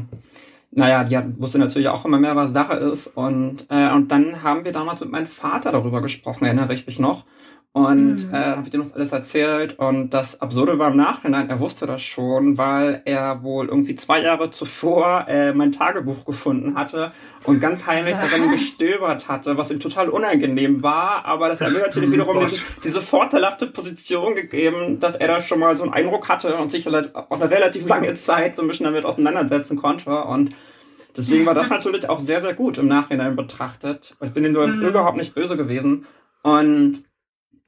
[0.77, 3.07] naja, die hat, wusste natürlich auch immer mehr, was Sache ist.
[3.07, 6.99] Und, äh, und dann haben wir damals mit meinem Vater darüber gesprochen, erinnere ich mich
[6.99, 7.25] noch.
[7.73, 8.35] Und mhm.
[8.35, 9.79] äh, habe ich dir noch alles erzählt.
[9.79, 14.23] Und das Absurde war im Nachhinein, er wusste das schon, weil er wohl irgendwie zwei
[14.23, 17.13] Jahre zuvor äh, mein Tagebuch gefunden hatte
[17.45, 21.27] und ganz heimlich darin gestöbert hatte, was ihm total unangenehm war.
[21.27, 25.59] Aber das hat mir natürlich wiederum diese, diese vorteilhafte Position gegeben, dass er da schon
[25.59, 28.85] mal so einen Eindruck hatte und sich auch eine relativ lange Zeit so ein bisschen
[28.85, 30.11] damit auseinandersetzen konnte.
[30.11, 30.55] Und
[31.17, 34.17] deswegen war das natürlich auch sehr, sehr gut im Nachhinein betrachtet.
[34.23, 34.83] Ich bin ihm mhm.
[34.83, 36.07] überhaupt nicht böse gewesen.
[36.43, 37.05] Und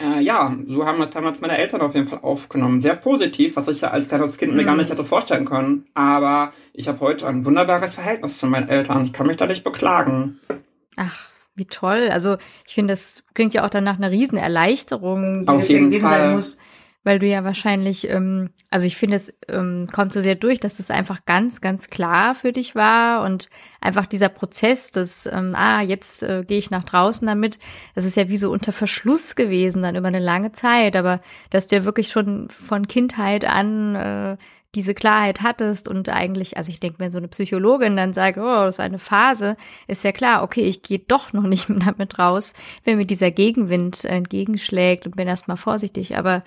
[0.01, 2.81] äh, ja, so haben das damals meine Eltern auf jeden Fall aufgenommen.
[2.81, 4.59] Sehr positiv, was ich ja als kleines Kind mhm.
[4.59, 5.87] mir gar nicht hätte vorstellen können.
[5.95, 9.05] Aber ich habe heute ein wunderbares Verhältnis zu meinen Eltern.
[9.05, 10.39] Ich kann mich da nicht beklagen.
[10.97, 12.11] Ach, wie toll.
[12.13, 16.01] Also ich finde, das klingt ja auch dann nach einer Riesenerleichterung, die auf jeden gewesen
[16.01, 16.19] Fall.
[16.19, 16.59] sein muss
[17.05, 20.79] weil du ja wahrscheinlich, ähm, also ich finde, es ähm, kommt so sehr durch, dass
[20.79, 23.49] es einfach ganz, ganz klar für dich war und
[23.81, 27.59] einfach dieser Prozess, dass, ähm, ah, jetzt äh, gehe ich nach draußen damit,
[27.95, 31.19] das ist ja wie so unter Verschluss gewesen dann über eine lange Zeit, aber
[31.51, 34.37] dass du ja wirklich schon von Kindheit an äh,
[34.75, 38.65] diese Klarheit hattest und eigentlich, also ich denke, wenn so eine Psychologin dann sagt, oh,
[38.65, 39.57] das ist eine Phase,
[39.87, 44.05] ist ja klar, okay, ich gehe doch noch nicht damit raus, wenn mir dieser Gegenwind
[44.05, 46.43] entgegenschlägt und bin erstmal vorsichtig, aber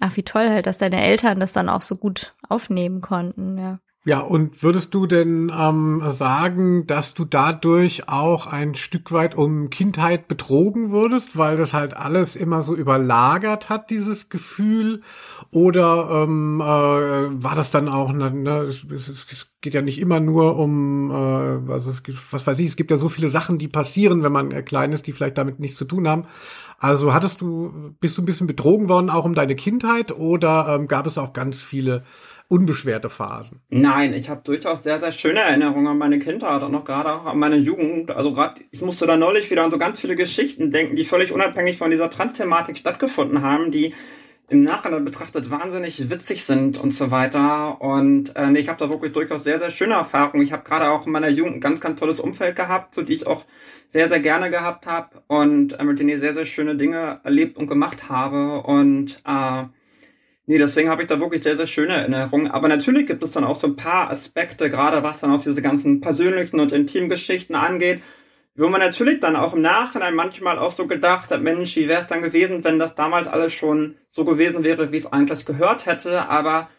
[0.00, 3.78] Ach, wie toll halt, dass deine Eltern das dann auch so gut aufnehmen konnten, ja.
[4.08, 9.68] Ja, und würdest du denn ähm, sagen, dass du dadurch auch ein Stück weit um
[9.68, 15.02] Kindheit betrogen würdest, weil das halt alles immer so überlagert hat, dieses Gefühl?
[15.50, 19.98] Oder ähm, äh, war das dann auch, ne, ne, es, es, es geht ja nicht
[19.98, 23.58] immer nur um, äh, was, es, was weiß ich, es gibt ja so viele Sachen,
[23.58, 26.26] die passieren, wenn man äh, klein ist, die vielleicht damit nichts zu tun haben.
[26.78, 30.86] Also hattest du, bist du ein bisschen betrogen worden auch um deine Kindheit oder ähm,
[30.86, 32.04] gab es auch ganz viele
[32.48, 33.60] unbeschwerte Phasen?
[33.68, 37.26] Nein, ich habe durchaus sehr, sehr schöne Erinnerungen an meine Kindheit und auch gerade auch
[37.26, 38.10] an meine Jugend.
[38.10, 41.32] Also gerade, ich musste da neulich wieder an so ganz viele Geschichten denken, die völlig
[41.32, 43.94] unabhängig von dieser Trans-Thematik stattgefunden haben, die
[44.48, 47.80] im Nachhinein betrachtet wahnsinnig witzig sind und so weiter.
[47.80, 50.44] Und äh, nee, ich habe da wirklich durchaus sehr, sehr schöne Erfahrungen.
[50.44, 53.14] Ich habe gerade auch in meiner Jugend ein ganz, ganz tolles Umfeld gehabt, so die
[53.14, 53.44] ich auch
[53.88, 57.56] sehr, sehr gerne gehabt habe und äh, mit denen ich sehr, sehr schöne Dinge erlebt
[57.56, 58.62] und gemacht habe.
[58.62, 59.64] Und äh,
[60.46, 62.50] nee, deswegen habe ich da wirklich sehr, sehr schöne Erinnerungen.
[62.50, 65.62] Aber natürlich gibt es dann auch so ein paar Aspekte, gerade was dann auch diese
[65.62, 68.00] ganzen persönlichen und intimen Geschichten angeht,
[68.54, 72.02] wo man natürlich dann auch im Nachhinein manchmal auch so gedacht hat, Mensch, wie wäre
[72.02, 75.84] es dann gewesen, wenn das damals alles schon so gewesen wäre, wie es eigentlich gehört
[75.84, 76.28] hätte.
[76.28, 76.70] Aber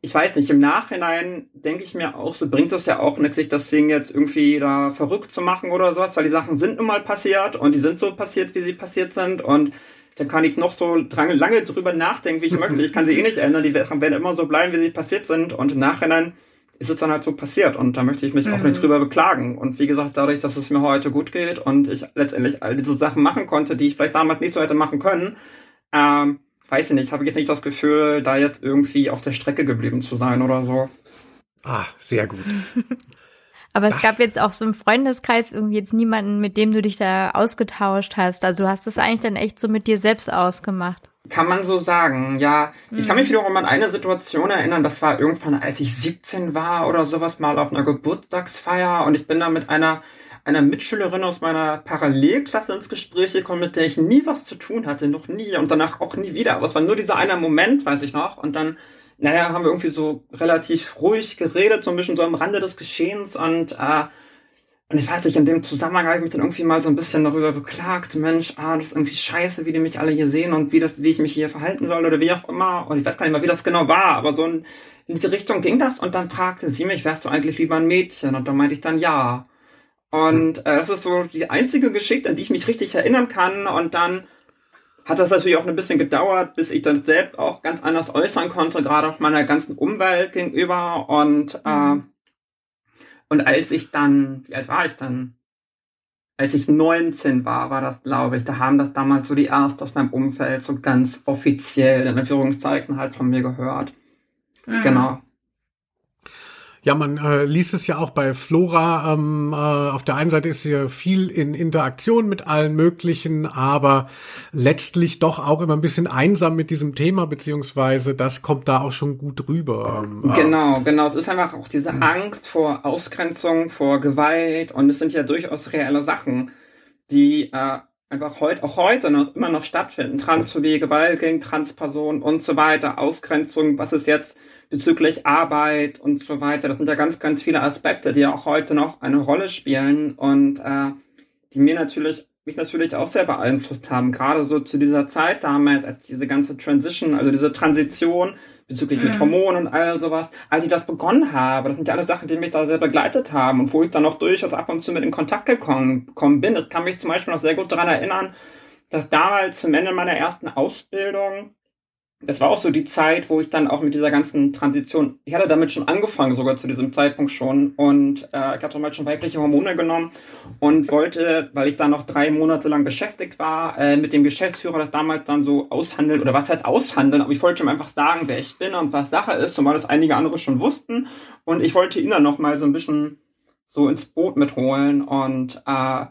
[0.00, 3.36] ich weiß nicht, im Nachhinein denke ich mir auch, so bringt es ja auch nichts,
[3.36, 6.86] sich deswegen jetzt irgendwie da verrückt zu machen oder sowas, weil die Sachen sind nun
[6.86, 9.72] mal passiert und die sind so passiert, wie sie passiert sind und
[10.18, 12.82] dann kann ich noch so dran, lange drüber nachdenken, wie ich möchte.
[12.82, 15.52] Ich kann sie eh nicht ändern, die werden immer so bleiben, wie sie passiert sind
[15.52, 16.32] und im Nachhinein
[16.80, 18.54] ist es dann halt so passiert und da möchte ich mich Mhm.
[18.54, 19.58] auch nicht drüber beklagen.
[19.58, 22.96] Und wie gesagt, dadurch, dass es mir heute gut geht und ich letztendlich all diese
[22.96, 25.36] Sachen machen konnte, die ich vielleicht damals nicht so hätte machen können,
[25.92, 29.32] ähm, weiß ich nicht, habe ich jetzt nicht das Gefühl, da jetzt irgendwie auf der
[29.32, 30.88] Strecke geblieben zu sein oder so.
[31.64, 32.38] Ah, sehr gut.
[33.72, 36.96] Aber es gab jetzt auch so im Freundeskreis irgendwie jetzt niemanden, mit dem du dich
[36.96, 38.44] da ausgetauscht hast.
[38.44, 41.08] Also du hast das eigentlich dann echt so mit dir selbst ausgemacht.
[41.28, 42.72] Kann man so sagen, ja.
[42.90, 46.88] Ich kann mich wiederum an eine Situation erinnern, das war irgendwann, als ich 17 war
[46.88, 50.02] oder sowas, mal auf einer Geburtstagsfeier und ich bin da mit einer,
[50.44, 54.86] einer Mitschülerin aus meiner Parallelklasse ins Gespräch gekommen, mit der ich nie was zu tun
[54.86, 56.54] hatte, noch nie und danach auch nie wieder.
[56.54, 58.78] Aber es war nur dieser eine Moment, weiß ich noch, und dann,
[59.18, 62.76] naja, haben wir irgendwie so relativ ruhig geredet, so ein bisschen so am Rande des
[62.76, 64.04] Geschehens und, äh,
[64.90, 66.96] und ich weiß nicht, in dem Zusammenhang habe ich mich dann irgendwie mal so ein
[66.96, 70.54] bisschen darüber beklagt, Mensch, ah, das ist irgendwie scheiße, wie die mich alle hier sehen
[70.54, 72.86] und wie das, wie ich mich hier verhalten soll oder wie auch immer.
[72.88, 74.64] Und ich weiß gar nicht mal, wie das genau war, aber so in,
[75.06, 77.86] in diese Richtung ging das und dann fragte sie mich, wärst du eigentlich lieber ein
[77.86, 78.34] Mädchen?
[78.34, 79.46] Und dann meinte ich dann ja.
[80.10, 83.66] Und äh, das ist so die einzige Geschichte, an die ich mich richtig erinnern kann.
[83.66, 84.24] Und dann
[85.08, 88.50] hat das natürlich auch ein bisschen gedauert, bis ich das selbst auch ganz anders äußern
[88.50, 91.08] konnte, gerade auch meiner ganzen Umwelt gegenüber.
[91.08, 91.96] Und äh,
[93.30, 95.34] und als ich dann, wie alt war ich dann?
[96.36, 99.82] Als ich 19 war, war das, glaube ich, da haben das damals so die Ersten
[99.82, 103.92] aus meinem Umfeld so ganz offiziell, in Anführungszeichen, halt von mir gehört.
[104.82, 105.20] Genau.
[106.88, 109.12] Ja, man äh, liest es ja auch bei Flora.
[109.12, 114.08] Ähm, äh, auf der einen Seite ist sie viel in Interaktion mit allen möglichen, aber
[114.52, 118.92] letztlich doch auch immer ein bisschen einsam mit diesem Thema, beziehungsweise das kommt da auch
[118.92, 120.02] schon gut rüber.
[120.02, 121.08] Ähm, äh, Genau, genau.
[121.08, 125.74] Es ist einfach auch diese Angst vor Ausgrenzung, vor Gewalt und es sind ja durchaus
[125.74, 126.52] reelle Sachen,
[127.10, 130.16] die äh, einfach heute, auch heute noch immer noch stattfinden.
[130.16, 134.38] Transphobie, Gewalt gegen Transpersonen und so weiter, Ausgrenzung, was ist jetzt
[134.70, 136.68] bezüglich Arbeit und so weiter.
[136.68, 140.12] Das sind ja ganz, ganz viele Aspekte, die ja auch heute noch eine Rolle spielen
[140.12, 140.92] und äh,
[141.52, 145.84] die mir natürlich mich natürlich auch sehr beeinflusst haben, gerade so zu dieser Zeit damals,
[145.84, 148.34] als diese ganze Transition, also diese Transition
[148.66, 152.06] bezüglich mit Hormonen und all sowas, als ich das begonnen habe, das sind ja alles
[152.06, 154.82] Sachen, die mich da sehr begleitet haben und wo ich dann noch durchaus ab und
[154.82, 156.56] zu mit in Kontakt gekommen, gekommen bin.
[156.56, 158.34] Ich kann mich zum Beispiel noch sehr gut daran erinnern,
[158.90, 161.54] dass damals zum Ende meiner ersten Ausbildung
[162.20, 165.34] das war auch so die Zeit, wo ich dann auch mit dieser ganzen Transition, ich
[165.34, 167.74] hatte damit schon angefangen, sogar zu diesem Zeitpunkt schon.
[167.76, 170.10] Und äh, ich habe damals schon weibliche Hormone genommen
[170.58, 174.78] und wollte, weil ich da noch drei Monate lang beschäftigt war, äh, mit dem Geschäftsführer
[174.78, 178.22] das damals dann so aushandeln, oder was heißt aushandeln, aber ich wollte ihm einfach sagen,
[178.26, 181.06] wer ich bin und was Sache ist, zumal das einige andere schon wussten.
[181.44, 183.20] Und ich wollte ihn dann noch mal so ein bisschen
[183.68, 186.06] so ins Boot mitholen und äh,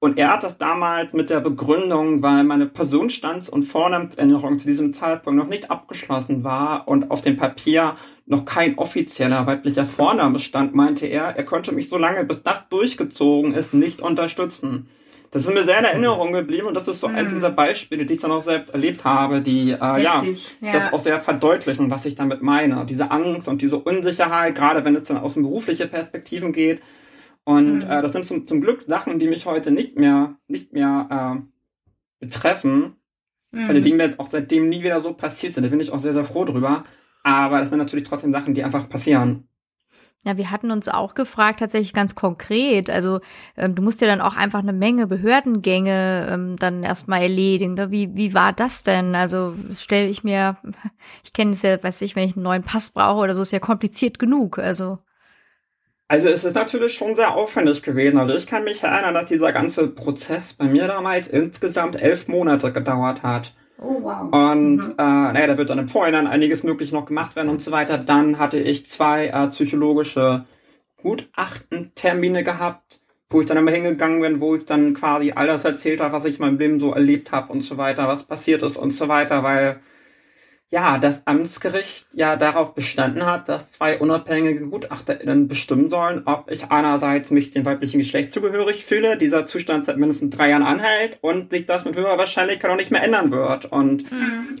[0.00, 4.94] und er hat das damals mit der Begründung, weil meine Personenstands- und Vornamensänderung zu diesem
[4.94, 10.74] Zeitpunkt noch nicht abgeschlossen war und auf dem Papier noch kein offizieller weiblicher Vorname stand,
[10.74, 14.88] meinte er, er könnte mich so lange, bis das durchgezogen ist, nicht unterstützen.
[15.32, 18.14] Das ist mir sehr in Erinnerung geblieben und das ist so eins dieser Beispiele, die
[18.14, 20.72] ich dann auch selbst erlebt habe, die äh, ja, ja.
[20.72, 22.84] das auch sehr verdeutlichen, was ich damit meine.
[22.86, 26.80] Diese Angst und diese Unsicherheit, gerade wenn es dann aus den berufliche Perspektiven geht.
[27.44, 31.42] Und äh, das sind zum, zum Glück Sachen, die mich heute nicht mehr, nicht mehr
[31.42, 32.96] äh, betreffen.
[33.52, 35.64] Also die mir auch seitdem nie wieder so passiert sind.
[35.64, 36.84] Da bin ich auch sehr, sehr froh drüber.
[37.24, 39.48] Aber das sind natürlich trotzdem Sachen, die einfach passieren.
[40.22, 42.90] Ja, wir hatten uns auch gefragt, tatsächlich ganz konkret.
[42.90, 43.20] Also
[43.56, 47.74] ähm, du musst ja dann auch einfach eine Menge Behördengänge ähm, dann erstmal erledigen.
[47.74, 47.90] Ne?
[47.90, 49.14] Wie, wie war das denn?
[49.14, 50.58] Also stelle ich mir,
[51.24, 53.52] ich kenne es ja, weiß ich, wenn ich einen neuen Pass brauche oder so, ist
[53.52, 54.58] ja kompliziert genug.
[54.58, 54.98] Also
[56.10, 58.18] Also es ist natürlich schon sehr aufwendig gewesen.
[58.18, 62.72] Also ich kann mich erinnern, dass dieser ganze Prozess bei mir damals insgesamt elf Monate
[62.72, 63.54] gedauert hat.
[63.78, 64.28] Oh wow.
[64.32, 67.70] Und äh, naja, da wird dann im Vorhinein einiges möglich noch gemacht werden und so
[67.70, 67.96] weiter.
[67.96, 70.46] Dann hatte ich zwei äh, psychologische
[71.00, 76.00] Gutachtentermine gehabt, wo ich dann immer hingegangen bin, wo ich dann quasi all das erzählt
[76.00, 78.76] habe, was ich in meinem Leben so erlebt habe und so weiter, was passiert ist
[78.76, 79.78] und so weiter, weil
[80.72, 86.70] ja, das Amtsgericht ja darauf bestanden hat, dass zwei unabhängige GutachterInnen bestimmen sollen, ob ich
[86.70, 91.50] einerseits mich dem weiblichen Geschlecht zugehörig fühle, dieser Zustand seit mindestens drei Jahren anhält und
[91.50, 93.66] sich das mit höherer Wahrscheinlichkeit auch nicht mehr ändern wird.
[93.66, 94.04] Und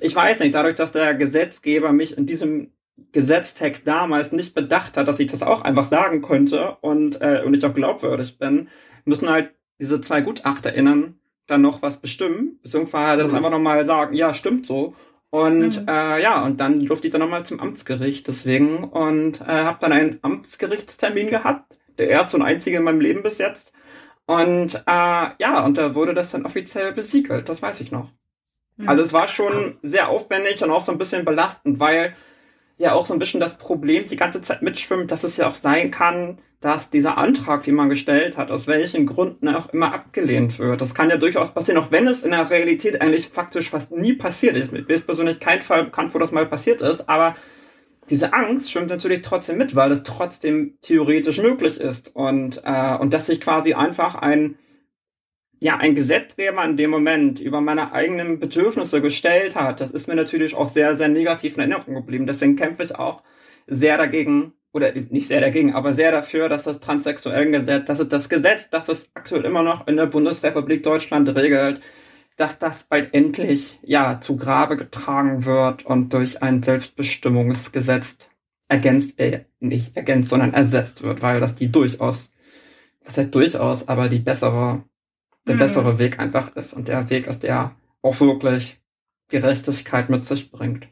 [0.00, 2.72] ich weiß nicht, dadurch, dass der Gesetzgeber mich in diesem
[3.12, 7.54] Gesetztext damals nicht bedacht hat, dass ich das auch einfach sagen könnte und, äh, und
[7.54, 8.68] ich auch glaubwürdig bin,
[9.04, 14.34] müssen halt diese zwei GutachterInnen dann noch was bestimmen, beziehungsweise das einfach nochmal sagen, ja,
[14.34, 14.94] stimmt so.
[15.30, 19.78] Und äh, ja, und dann durfte ich dann nochmal zum Amtsgericht deswegen und äh, habe
[19.80, 23.72] dann einen Amtsgerichtstermin gehabt, der erste und einzige in meinem Leben bis jetzt.
[24.26, 24.80] Und äh,
[25.38, 28.10] ja, und da wurde das dann offiziell besiegelt, das weiß ich noch.
[28.86, 32.16] Also es war schon sehr aufwendig und auch so ein bisschen belastend, weil
[32.80, 35.56] ja auch so ein bisschen das Problem die ganze Zeit mitschwimmt, dass es ja auch
[35.56, 40.58] sein kann, dass dieser Antrag, den man gestellt hat, aus welchen Gründen auch immer abgelehnt
[40.58, 40.80] wird.
[40.80, 44.14] Das kann ja durchaus passieren, auch wenn es in der Realität eigentlich faktisch fast nie
[44.14, 44.72] passiert ist.
[44.72, 47.34] Mir ist persönlich kein Fall bekannt, wo das mal passiert ist, aber
[48.08, 53.12] diese Angst schwimmt natürlich trotzdem mit, weil es trotzdem theoretisch möglich ist und, äh, und
[53.12, 54.56] dass sich quasi einfach ein
[55.62, 60.14] ja, ein Gesetzgeber in dem Moment über meine eigenen Bedürfnisse gestellt hat, das ist mir
[60.14, 62.26] natürlich auch sehr, sehr negativ in Erinnerung geblieben.
[62.26, 63.22] Deswegen kämpfe ich auch
[63.66, 68.08] sehr dagegen, oder nicht sehr dagegen, aber sehr dafür, dass das transsexuellen Gesetz, dass es
[68.08, 71.80] das Gesetz, das es aktuell immer noch in der Bundesrepublik Deutschland regelt,
[72.36, 78.28] dass das bald endlich, ja, zu Grabe getragen wird und durch ein Selbstbestimmungsgesetz
[78.68, 82.30] ergänzt, äh, nicht ergänzt, sondern ersetzt wird, weil das die durchaus,
[83.04, 84.84] das heißt durchaus, aber die bessere,
[85.46, 85.60] der mhm.
[85.60, 88.80] bessere Weg einfach ist und der Weg ist, der auch wirklich
[89.28, 90.88] Gerechtigkeit mit sich bringt.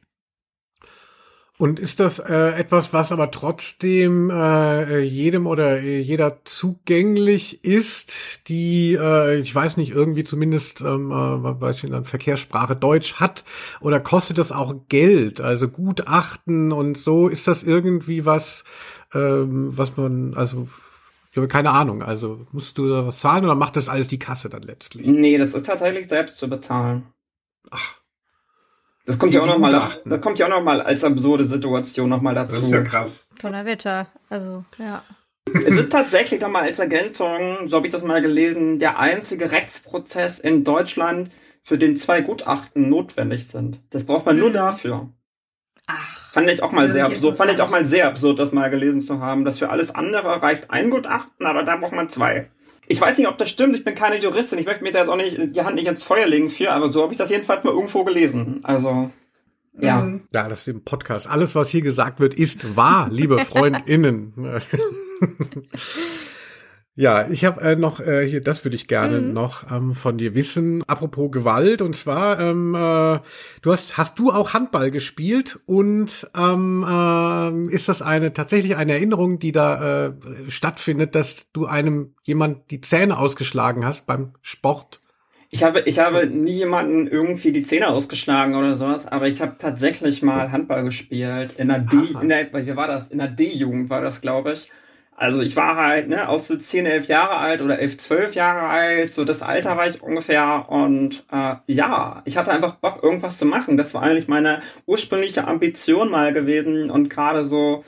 [1.61, 8.49] Und ist das äh, etwas, was aber trotzdem äh, jedem oder äh, jeder zugänglich ist,
[8.49, 13.43] die, äh, ich weiß nicht, irgendwie zumindest, ähm, äh, weiß ich, in Verkehrssprache Deutsch hat?
[13.81, 15.41] Oder kostet das auch Geld?
[15.41, 18.63] Also Gutachten und so, ist das irgendwie was,
[19.13, 20.69] ähm, was man, also
[21.39, 22.03] ich habe keine Ahnung.
[22.03, 25.07] Also musst du da was zahlen oder macht das alles die Kasse dann letztlich?
[25.07, 27.07] Nee, das ist tatsächlich selbst zu bezahlen.
[27.71, 27.97] Ach.
[29.07, 29.73] Das kommt ja auch noch mal,
[30.05, 32.57] das kommt ja auch noch mal als absurde Situation noch mal dazu.
[32.57, 33.27] Das ist ja krass.
[33.41, 35.03] Donnerwetter, also ja.
[35.65, 39.51] Es ist tatsächlich noch mal als Ergänzung, so habe ich das mal gelesen, der einzige
[39.51, 41.31] Rechtsprozess in Deutschland,
[41.63, 43.83] für den zwei Gutachten notwendig sind.
[43.91, 44.55] Das braucht man nur hm.
[44.55, 45.09] dafür.
[45.91, 47.39] Ach, fand ich auch mal sehr absurd.
[47.39, 50.43] Fand ich auch mal sehr absurd, das mal gelesen zu haben, dass für alles andere
[50.43, 52.51] reicht ein Gutachten, aber da braucht man zwei.
[52.87, 53.75] Ich weiß nicht, ob das stimmt.
[53.75, 54.59] Ich bin keine Juristin.
[54.59, 56.93] Ich möchte mir da jetzt auch nicht die Hand nicht ins Feuer legen für, aber
[56.93, 58.61] so habe ich das jedenfalls mal irgendwo gelesen.
[58.65, 59.11] Also,
[59.79, 60.03] ja.
[60.03, 60.23] Mhm.
[60.31, 61.27] Ja, das ist im Podcast.
[61.27, 64.35] Alles, was hier gesagt wird, ist wahr, liebe FreundInnen.
[67.01, 69.33] Ja, ich habe äh, noch äh, hier, das würde ich gerne mhm.
[69.33, 70.83] noch ähm, von dir wissen.
[70.89, 73.21] Apropos Gewalt und zwar, ähm, äh,
[73.63, 78.95] du hast hast du auch Handball gespielt und ähm, äh, ist das eine tatsächlich eine
[78.95, 80.13] Erinnerung, die da äh,
[80.49, 85.01] stattfindet, dass du einem jemand die Zähne ausgeschlagen hast beim Sport?
[85.51, 89.55] Ich habe ich habe nie jemanden irgendwie die Zähne ausgeschlagen oder sowas, aber ich habe
[89.57, 93.07] tatsächlich mal Handball gespielt in der D, in der, wie war das?
[93.07, 94.69] In der D-Jugend war das, glaube ich.
[95.19, 98.69] Also ich war halt, ne, auch so 10, 11 Jahre alt oder 11, 12 Jahre
[98.69, 103.37] alt, so das Alter war ich ungefähr und äh, ja, ich hatte einfach Bock, irgendwas
[103.37, 103.77] zu machen.
[103.77, 107.83] Das war eigentlich meine ursprüngliche Ambition mal gewesen und gerade so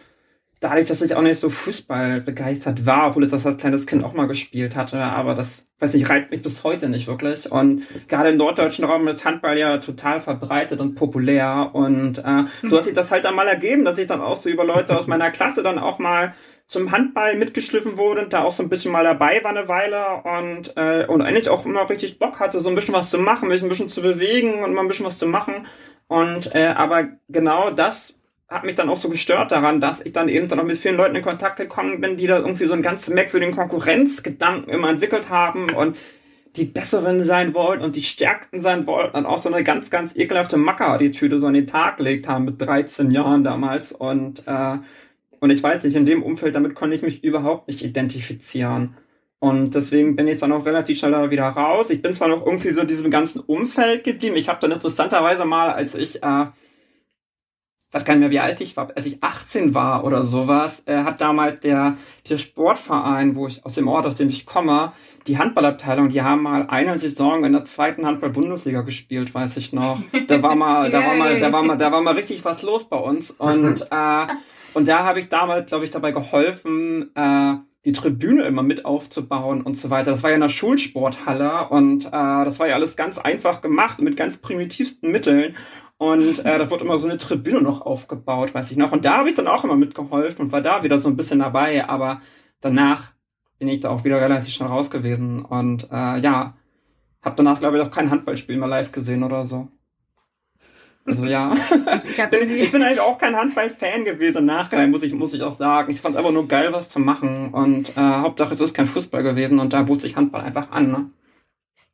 [0.58, 4.02] dadurch, dass ich auch nicht so Fußball begeistert war, obwohl ich das als kleines Kind
[4.02, 7.50] auch mal gespielt hatte, aber das, weiß ich, reizt mich bis heute nicht wirklich.
[7.50, 12.76] Und gerade im norddeutschen Raum ist Handball ja total verbreitet und populär und äh, so
[12.76, 15.06] hat sich das halt dann mal ergeben, dass ich dann auch so über Leute aus
[15.06, 16.34] meiner Klasse dann auch mal
[16.70, 20.22] zum Handball mitgeschliffen wurde und da auch so ein bisschen mal dabei war eine Weile
[20.22, 23.48] und, äh, und eigentlich auch immer richtig Bock hatte, so ein bisschen was zu machen,
[23.48, 25.66] mich ein bisschen zu bewegen und mal ein bisschen was zu machen.
[26.06, 28.14] Und äh, aber genau das
[28.48, 30.96] hat mich dann auch so gestört daran, dass ich dann eben dann auch mit vielen
[30.96, 35.28] Leuten in Kontakt gekommen bin, die da irgendwie so einen ganz merkwürdigen Konkurrenzgedanken immer entwickelt
[35.28, 35.96] haben und
[36.54, 40.14] die Besseren sein wollten und die Stärksten sein wollten und auch so eine ganz, ganz
[40.14, 44.78] ekelhafte Macker-Attitüde so an den Tag gelegt haben mit 13 Jahren damals und äh,
[45.40, 48.96] und ich weiß nicht, in dem Umfeld, damit konnte ich mich überhaupt nicht identifizieren.
[49.38, 51.88] Und deswegen bin ich dann auch relativ schnell wieder raus.
[51.88, 54.36] Ich bin zwar noch irgendwie so in diesem ganzen Umfeld geblieben.
[54.36, 56.46] Ich habe dann interessanterweise mal, als ich, äh,
[57.90, 61.04] weiß gar nicht mehr, wie alt ich war, als ich 18 war oder sowas, äh,
[61.04, 61.96] hat damals der,
[62.28, 64.92] der Sportverein, wo ich aus dem Ort, aus dem ich komme,
[65.26, 70.02] die Handballabteilung, die haben mal eine Saison in der zweiten Handball-Bundesliga gespielt, weiß ich noch.
[70.26, 72.84] Da war mal, da war mal, da war mal, da war mal richtig was los
[72.84, 73.30] bei uns.
[73.30, 74.26] Und äh,
[74.74, 77.54] und da habe ich damals, glaube ich, dabei geholfen, äh,
[77.84, 80.10] die Tribüne immer mit aufzubauen und so weiter.
[80.10, 84.02] Das war ja in der Schulsporthalle und äh, das war ja alles ganz einfach gemacht
[84.02, 85.56] mit ganz primitivsten Mitteln.
[85.96, 88.92] Und äh, da wurde immer so eine Tribüne noch aufgebaut, weiß ich noch.
[88.92, 91.40] Und da habe ich dann auch immer mitgeholfen und war da wieder so ein bisschen
[91.40, 91.86] dabei.
[91.88, 92.20] Aber
[92.60, 93.12] danach
[93.58, 95.44] bin ich da auch wieder relativ schnell raus gewesen.
[95.44, 96.54] Und äh, ja,
[97.22, 99.68] habe danach, glaube ich, auch kein Handballspiel mehr live gesehen oder so.
[101.06, 101.52] Also ja.
[102.04, 105.42] Ich, ich, bin, ich bin eigentlich auch kein Handball-Fan gewesen nachher, muss ich, muss ich
[105.42, 105.92] auch sagen.
[105.92, 107.50] Ich fand einfach nur geil, was zu machen.
[107.52, 110.90] Und äh, Hauptsache es ist kein Fußball gewesen und da bot sich Handball einfach an.
[110.90, 111.10] Ne?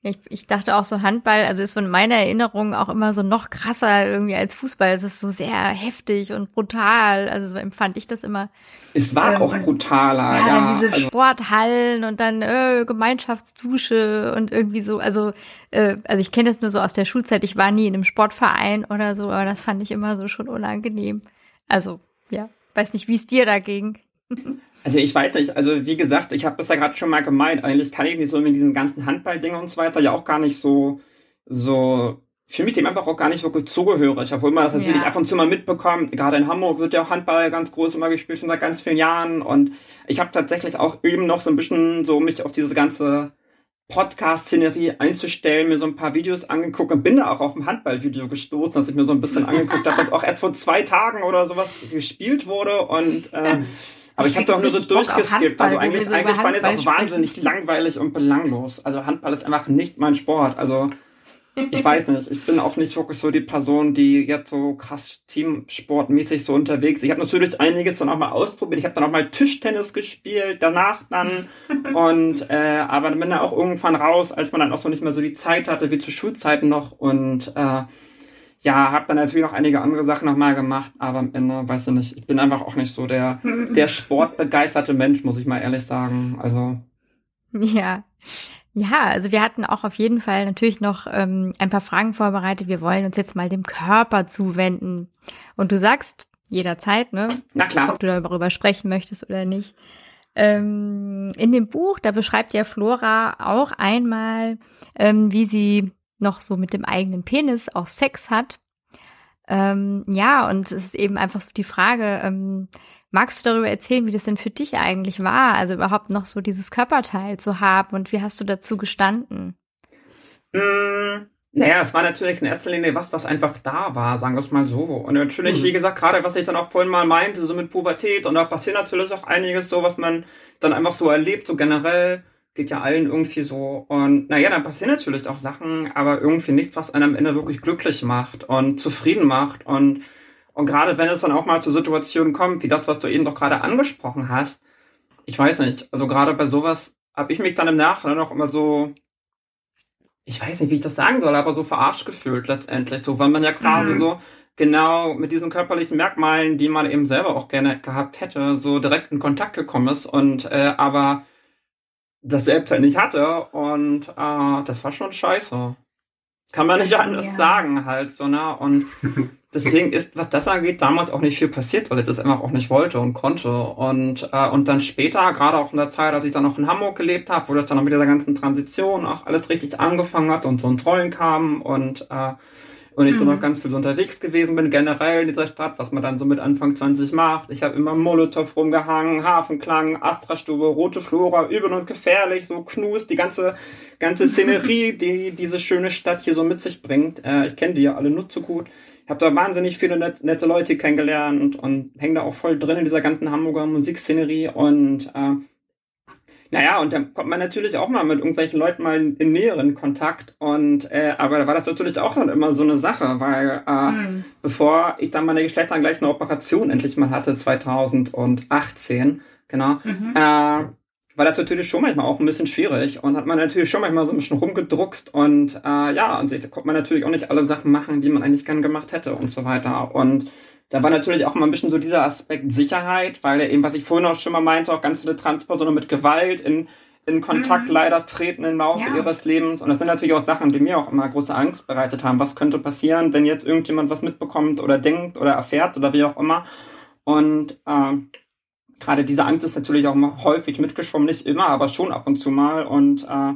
[0.03, 3.51] Ich, ich dachte auch so Handball, also ist von meiner Erinnerung auch immer so noch
[3.51, 4.91] krasser irgendwie als Fußball.
[4.91, 7.29] Es ist so sehr heftig und brutal.
[7.29, 8.49] Also so empfand ich das immer.
[8.95, 10.47] Es war ähm, auch brutaler, ja.
[10.47, 10.75] ja.
[10.75, 14.99] diese also, Sporthallen und dann äh, Gemeinschaftsdusche und irgendwie so.
[14.99, 15.33] Also
[15.73, 17.43] äh, also ich kenne das nur so aus der Schulzeit.
[17.43, 20.49] Ich war nie in einem Sportverein oder so, aber das fand ich immer so schon
[20.49, 21.21] unangenehm.
[21.69, 21.99] Also,
[22.31, 23.99] ja, weiß nicht, wie es dir dagegen.
[24.85, 27.65] Also ich weiß nicht, also wie gesagt, ich habe das ja gerade schon mal gemeint,
[27.65, 30.39] eigentlich kann ich mich so mit diesem ganzen Handballding und so weiter ja auch gar
[30.39, 31.01] nicht so,
[31.45, 34.79] so, für mich dem einfach auch gar nicht wirklich zugehörig, obwohl man das ja.
[34.79, 36.13] natürlich ab und zu mal mitbekommt.
[36.13, 38.97] Gerade in Hamburg wird ja auch Handball ganz groß immer gespielt, schon seit ganz vielen
[38.97, 39.73] Jahren und
[40.07, 43.33] ich habe tatsächlich auch eben noch so ein bisschen so mich auf diese ganze
[43.89, 48.27] Podcast-Szenerie einzustellen, mir so ein paar Videos angeguckt und bin da auch auf ein Handballvideo
[48.29, 51.23] gestoßen, das ich mir so ein bisschen angeguckt habe, das auch erst vor zwei Tagen
[51.23, 53.59] oder sowas gespielt wurde und äh,
[54.17, 55.61] aber ich, ich habe doch nur so durchgeskippt.
[55.61, 58.85] Also eigentlich, eigentlich fand ich es auch wahnsinnig langweilig und belanglos.
[58.85, 60.57] Also Handball ist einfach nicht mein Sport.
[60.57, 60.91] Also
[61.55, 62.31] ich weiß nicht.
[62.31, 66.99] Ich bin auch nicht wirklich so die Person, die jetzt so krass teamsportmäßig so unterwegs
[66.99, 67.05] ist.
[67.05, 68.79] Ich habe natürlich einiges dann auch mal ausprobiert.
[68.79, 71.49] Ich habe dann auch mal Tischtennis gespielt, danach dann.
[71.95, 75.03] und äh, aber dann bin ich auch irgendwann raus, als man dann auch so nicht
[75.03, 76.93] mehr so die Zeit hatte wie zu Schulzeiten noch.
[76.93, 77.83] Und äh,
[78.67, 81.95] ja, habe dann natürlich noch einige andere Sachen nochmal gemacht, aber am Ende, weiß ich
[81.95, 83.39] nicht, ich bin einfach auch nicht so der,
[83.71, 86.37] der sportbegeisterte Mensch, muss ich mal ehrlich sagen.
[86.43, 86.77] Also.
[87.53, 88.05] Ja.
[88.75, 92.69] Ja, also wir hatten auch auf jeden Fall natürlich noch ähm, ein paar Fragen vorbereitet.
[92.69, 95.09] Wir wollen uns jetzt mal dem Körper zuwenden.
[95.57, 97.41] Und du sagst jederzeit, ne?
[97.55, 97.89] Na klar.
[97.89, 99.75] Ob du darüber sprechen möchtest oder nicht.
[100.35, 104.59] Ähm, in dem Buch, da beschreibt ja Flora auch einmal,
[104.99, 108.59] ähm, wie sie noch so mit dem eigenen Penis auch Sex hat.
[109.49, 112.69] Ähm, ja, und es ist eben einfach so die Frage, ähm,
[113.11, 116.41] magst du darüber erzählen, wie das denn für dich eigentlich war, also überhaupt noch so
[116.41, 119.57] dieses Körperteil zu haben und wie hast du dazu gestanden?
[120.53, 124.41] Mm, naja, es war natürlich in erster Linie was, was einfach da war, sagen wir
[124.41, 124.83] es mal so.
[124.83, 125.65] Und natürlich, mhm.
[125.65, 128.45] wie gesagt, gerade was ich dann auch vorhin mal meinte, so mit Pubertät und da
[128.45, 130.25] passiert natürlich auch einiges so, was man
[130.61, 132.25] dann einfach so erlebt, so generell
[132.57, 133.85] geht ja allen irgendwie so.
[133.89, 137.61] Und naja, dann passieren natürlich auch Sachen, aber irgendwie nichts, was einen am Ende wirklich
[137.61, 139.67] glücklich macht und zufrieden macht.
[139.67, 140.03] Und,
[140.55, 143.25] und gerade wenn es dann auch mal zu Situationen kommt, wie das, was du eben
[143.25, 144.61] doch gerade angesprochen hast,
[145.27, 148.49] ich weiß nicht, also gerade bei sowas habe ich mich dann im Nachhinein auch immer
[148.49, 148.93] so,
[150.25, 153.29] ich weiß nicht, wie ich das sagen soll, aber so verarscht gefühlt letztendlich, so, weil
[153.29, 153.99] man ja quasi mhm.
[153.99, 154.21] so
[154.57, 159.13] genau mit diesen körperlichen Merkmalen, die man eben selber auch gerne gehabt hätte, so direkt
[159.13, 161.27] in Kontakt gekommen ist und äh, aber
[162.27, 165.77] das selbst halt nicht hatte und äh, das war schon scheiße.
[166.53, 167.33] Kann man nicht anders ja.
[167.33, 168.57] sagen halt, so, ne?
[168.57, 168.87] Und
[169.55, 172.51] deswegen ist, was das angeht, damals auch nicht viel passiert, weil ich das einfach auch
[172.51, 173.53] nicht wollte und konnte.
[173.53, 176.69] Und, äh, und dann später, gerade auch in der Zeit, als ich dann noch in
[176.69, 180.31] Hamburg gelebt habe, wo das dann auch mit der ganzen Transition auch alles richtig angefangen
[180.31, 182.33] hat und so ein Trollen kam und äh,
[182.97, 183.19] und ich mhm.
[183.19, 186.25] so noch ganz viel unterwegs gewesen bin, generell in dieser Stadt, was man dann so
[186.25, 187.51] mit Anfang 20 macht.
[187.51, 193.15] Ich habe immer Molotow rumgehangen, Hafenklang, Astra-Stube, Rote Flora, übel und gefährlich, so Knus, die
[193.15, 193.55] ganze,
[193.99, 197.23] ganze Szenerie, die diese schöne Stadt hier so mit sich bringt.
[197.23, 198.67] Äh, ich kenne die ja alle nur zu gut.
[199.05, 202.59] Ich habe da wahnsinnig viele net, nette Leute kennengelernt und, und hänge da auch voll
[202.59, 205.35] drin in dieser ganzen Hamburger Musikszenerie und äh,
[206.51, 209.75] naja, und dann kommt man natürlich auch mal mit irgendwelchen Leuten mal in, in näheren
[209.75, 210.35] Kontakt.
[210.39, 213.91] Und äh, aber da war das natürlich auch dann immer so eine Sache, weil äh,
[213.91, 214.25] mhm.
[214.43, 220.13] bevor ich dann meine geschlechtsangleichende Operation endlich mal hatte, 2018, genau, mhm.
[220.15, 220.65] äh,
[221.17, 224.05] war das natürlich schon manchmal auch ein bisschen schwierig und hat man natürlich schon manchmal
[224.05, 227.49] so ein bisschen rumgedruckt und äh, ja, und da konnte man natürlich auch nicht alle
[227.49, 229.95] Sachen machen, die man eigentlich gern gemacht hätte und so weiter.
[229.95, 230.31] Und
[230.69, 233.75] da war natürlich auch immer ein bisschen so dieser Aspekt Sicherheit, weil er eben, was
[233.75, 236.67] ich vorhin auch schon mal meinte, auch ganz viele Transpersonen mit Gewalt in,
[237.07, 237.75] in Kontakt mhm.
[237.75, 238.97] leider treten im Laufe ja.
[238.97, 239.63] ihres Lebens.
[239.63, 242.19] Und das sind natürlich auch Sachen, die mir auch immer große Angst bereitet haben.
[242.19, 246.17] Was könnte passieren, wenn jetzt irgendjemand was mitbekommt oder denkt oder erfährt oder wie auch
[246.17, 246.45] immer.
[247.05, 247.93] Und äh,
[248.81, 252.33] gerade diese Angst ist natürlich auch häufig mitgeschwommen, nicht immer, aber schon ab und zu
[252.33, 252.67] mal.
[252.67, 253.35] Und äh,